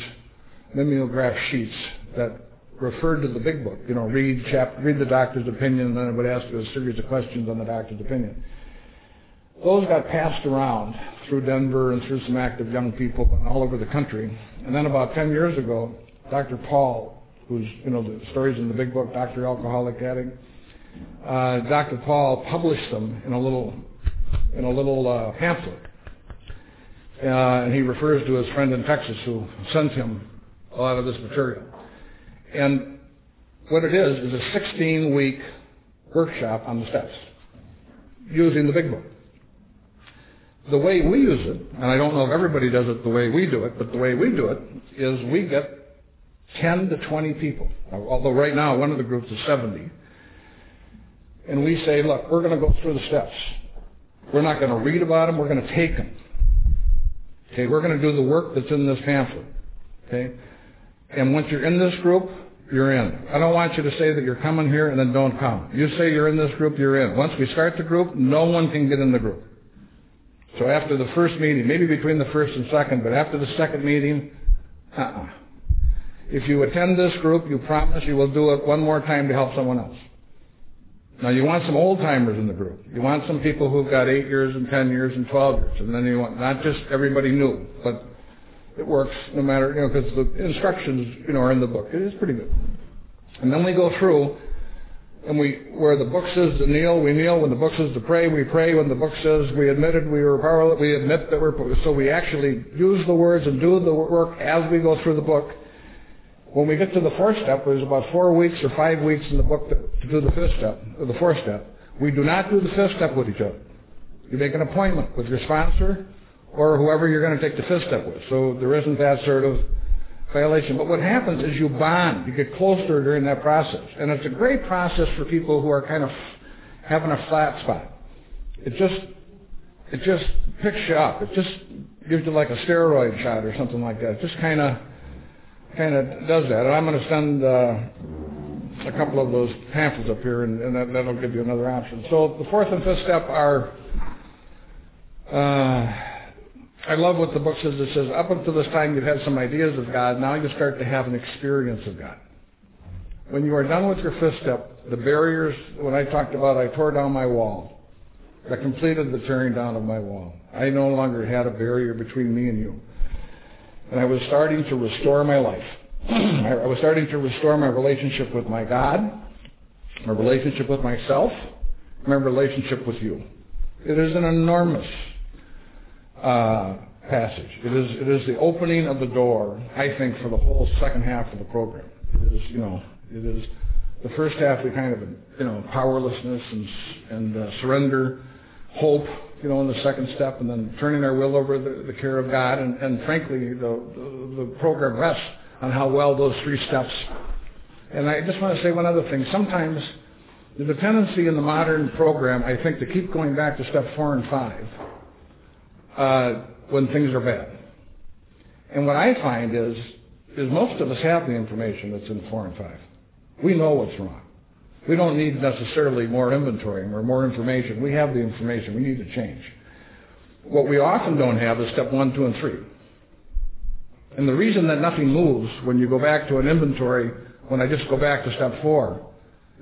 [0.75, 1.73] mimeograph sheets
[2.15, 2.37] that
[2.79, 3.79] referred to the big book.
[3.87, 6.73] You know, read chap, read the doctor's opinion, and then it would ask you a
[6.73, 8.43] series of questions on the doctor's opinion.
[9.63, 10.95] Those got passed around
[11.29, 14.37] through Denver and through some active young people and all over the country.
[14.65, 15.95] And then about 10 years ago,
[16.29, 16.57] Dr.
[16.57, 19.45] Paul, who's, you know, the stories in the big book, Dr.
[19.45, 20.37] Alcoholic Addict,
[21.25, 22.01] uh, Dr.
[22.05, 23.73] Paul published them in a little,
[24.55, 25.79] in a little uh, pamphlet.
[27.23, 30.29] Uh, and he refers to his friend in Texas who sent him
[30.75, 31.63] a lot of this material.
[32.53, 32.99] And
[33.69, 35.39] what it is, is a 16 week
[36.13, 37.13] workshop on the steps
[38.29, 39.03] using the big book.
[40.69, 43.29] The way we use it, and I don't know if everybody does it the way
[43.29, 44.59] we do it, but the way we do it
[44.97, 45.69] is we get
[46.59, 47.69] 10 to 20 people.
[47.91, 49.91] Although right now one of the groups is 70.
[51.47, 53.33] And we say, look, we're going to go through the steps.
[54.33, 56.15] We're not going to read about them, we're going to take them.
[57.53, 59.45] Okay, we're going to do the work that's in this pamphlet.
[60.07, 60.33] Okay?
[61.09, 62.29] And once you're in this group,
[62.71, 63.27] you're in.
[63.29, 65.69] I don't want you to say that you're coming here and then don't come.
[65.73, 67.17] You say you're in this group, you're in.
[67.17, 69.43] Once we start the group, no one can get in the group.
[70.57, 73.83] So after the first meeting, maybe between the first and second, but after the second
[73.83, 74.31] meeting,
[74.97, 75.29] uh-uh.
[76.27, 79.33] If you attend this group, you promise you will do it one more time to
[79.33, 79.97] help someone else.
[81.21, 82.83] Now you want some old timers in the group.
[82.91, 85.93] You want some people who've got eight years and ten years and twelve years, and
[85.93, 88.03] then you want not just everybody new, but
[88.77, 91.87] it works no matter, you know, because the instructions, you know, are in the book.
[91.93, 92.53] It is pretty good.
[93.41, 94.37] And then we go through,
[95.27, 97.39] and we, where the book says to kneel, we kneel.
[97.39, 98.75] When the book says to pray, we pray.
[98.75, 101.53] When the book says we admitted we were powerless, we admit that we're,
[101.83, 105.21] so we actually use the words and do the work as we go through the
[105.21, 105.51] book.
[106.47, 109.37] When we get to the fourth step, there's about four weeks or five weeks in
[109.37, 111.67] the book to, to do the fifth step, or the fourth step.
[111.99, 113.59] We do not do the fifth step with each other.
[114.31, 116.07] You make an appointment with your sponsor
[116.55, 118.21] or whoever you're going to take the fifth step with.
[118.29, 119.59] So there isn't that sort of
[120.33, 120.77] violation.
[120.77, 122.27] But what happens is you bond.
[122.27, 123.87] You get closer during that process.
[123.97, 126.09] And it's a great process for people who are kind of
[126.85, 127.91] having a flat spot.
[128.57, 129.05] It just,
[129.91, 130.25] it just
[130.61, 131.21] picks you up.
[131.21, 131.49] It just
[132.09, 134.11] gives you like a steroid shot or something like that.
[134.11, 134.77] It just kind of,
[135.77, 136.65] kind of does that.
[136.65, 140.75] And I'm going to send uh, a couple of those pamphlets up here, and, and
[140.75, 142.05] that, that'll give you another option.
[142.09, 143.71] So the fourth and fifth step are.
[145.31, 146.14] Uh,
[146.87, 147.73] I love what the book says.
[147.75, 150.19] It says, up until this time you've had some ideas of God.
[150.19, 152.17] Now you start to have an experience of God.
[153.29, 156.67] When you are done with your fifth step, the barriers, when I talked about I
[156.75, 157.79] tore down my wall,
[158.51, 160.33] I completed the tearing down of my wall.
[160.53, 162.79] I no longer had a barrier between me and you.
[163.91, 165.63] And I was starting to restore my life.
[166.09, 169.11] I was starting to restore my relationship with my God,
[170.05, 171.31] my relationship with myself,
[172.05, 173.23] my relationship with you.
[173.83, 174.85] It is an enormous
[176.21, 176.77] uh,
[177.09, 177.49] passage.
[177.63, 181.03] It is, it is the opening of the door, I think, for the whole second
[181.03, 181.85] half of the program.
[182.13, 182.81] It is, you know,
[183.11, 183.45] it is
[184.03, 184.99] The first half we kind of,
[185.39, 186.69] you know, powerlessness and,
[187.09, 188.23] and uh, surrender,
[188.73, 189.05] hope,
[189.41, 192.19] you know, in the second step, and then turning our will over the, the care
[192.19, 192.59] of God.
[192.59, 195.23] And, and frankly, the, the, the program rests
[195.61, 196.93] on how well those three steps.
[197.91, 199.25] And I just want to say one other thing.
[199.31, 199.81] Sometimes
[200.57, 204.13] the dependency in the modern program, I think, to keep going back to step four
[204.15, 204.67] and five
[205.97, 207.57] Uh, when things are bad.
[208.73, 209.77] And what I find is,
[210.35, 212.79] is most of us have the information that's in four and five.
[213.43, 214.21] We know what's wrong.
[214.87, 217.81] We don't need necessarily more inventory or more information.
[217.81, 218.75] We have the information.
[218.75, 219.41] We need to change.
[220.43, 222.59] What we often don't have is step one, two, and three.
[224.17, 227.11] And the reason that nothing moves when you go back to an inventory,
[227.47, 229.05] when I just go back to step four,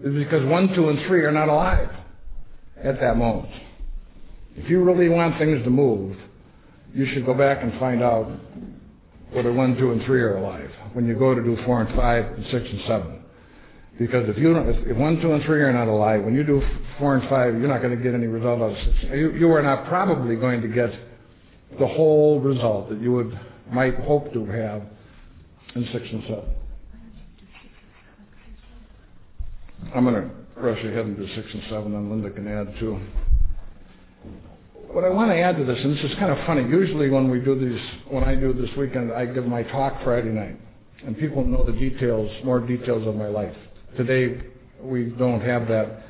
[0.03, 1.89] is because one, two, and three are not alive
[2.83, 3.53] at that moment.
[4.55, 6.17] If you really want things to move,
[6.93, 8.31] you should go back and find out
[9.31, 12.25] whether one, two, and three are alive when you go to do four and five
[12.25, 13.19] and six and seven.
[13.99, 16.61] Because if you don't, if one, two, and three are not alive, when you do
[16.99, 19.11] four and five, you're not going to get any result out of six.
[19.11, 20.91] You, you are not probably going to get
[21.79, 23.39] the whole result that you would
[23.71, 24.83] might hope to have
[25.75, 26.45] in six and seven.
[29.95, 32.99] I'm going to rush ahead and do six and seven, and Linda can add too.
[34.93, 36.61] What I want to add to this, and this is kind of funny.
[36.69, 40.29] Usually, when we do these, when I do this weekend, I give my talk Friday
[40.29, 40.55] night,
[41.03, 43.55] and people know the details, more details of my life.
[43.97, 44.39] Today,
[44.79, 46.05] we don't have that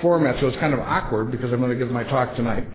[0.00, 2.68] format, so it's kind of awkward because I'm going to give my talk tonight.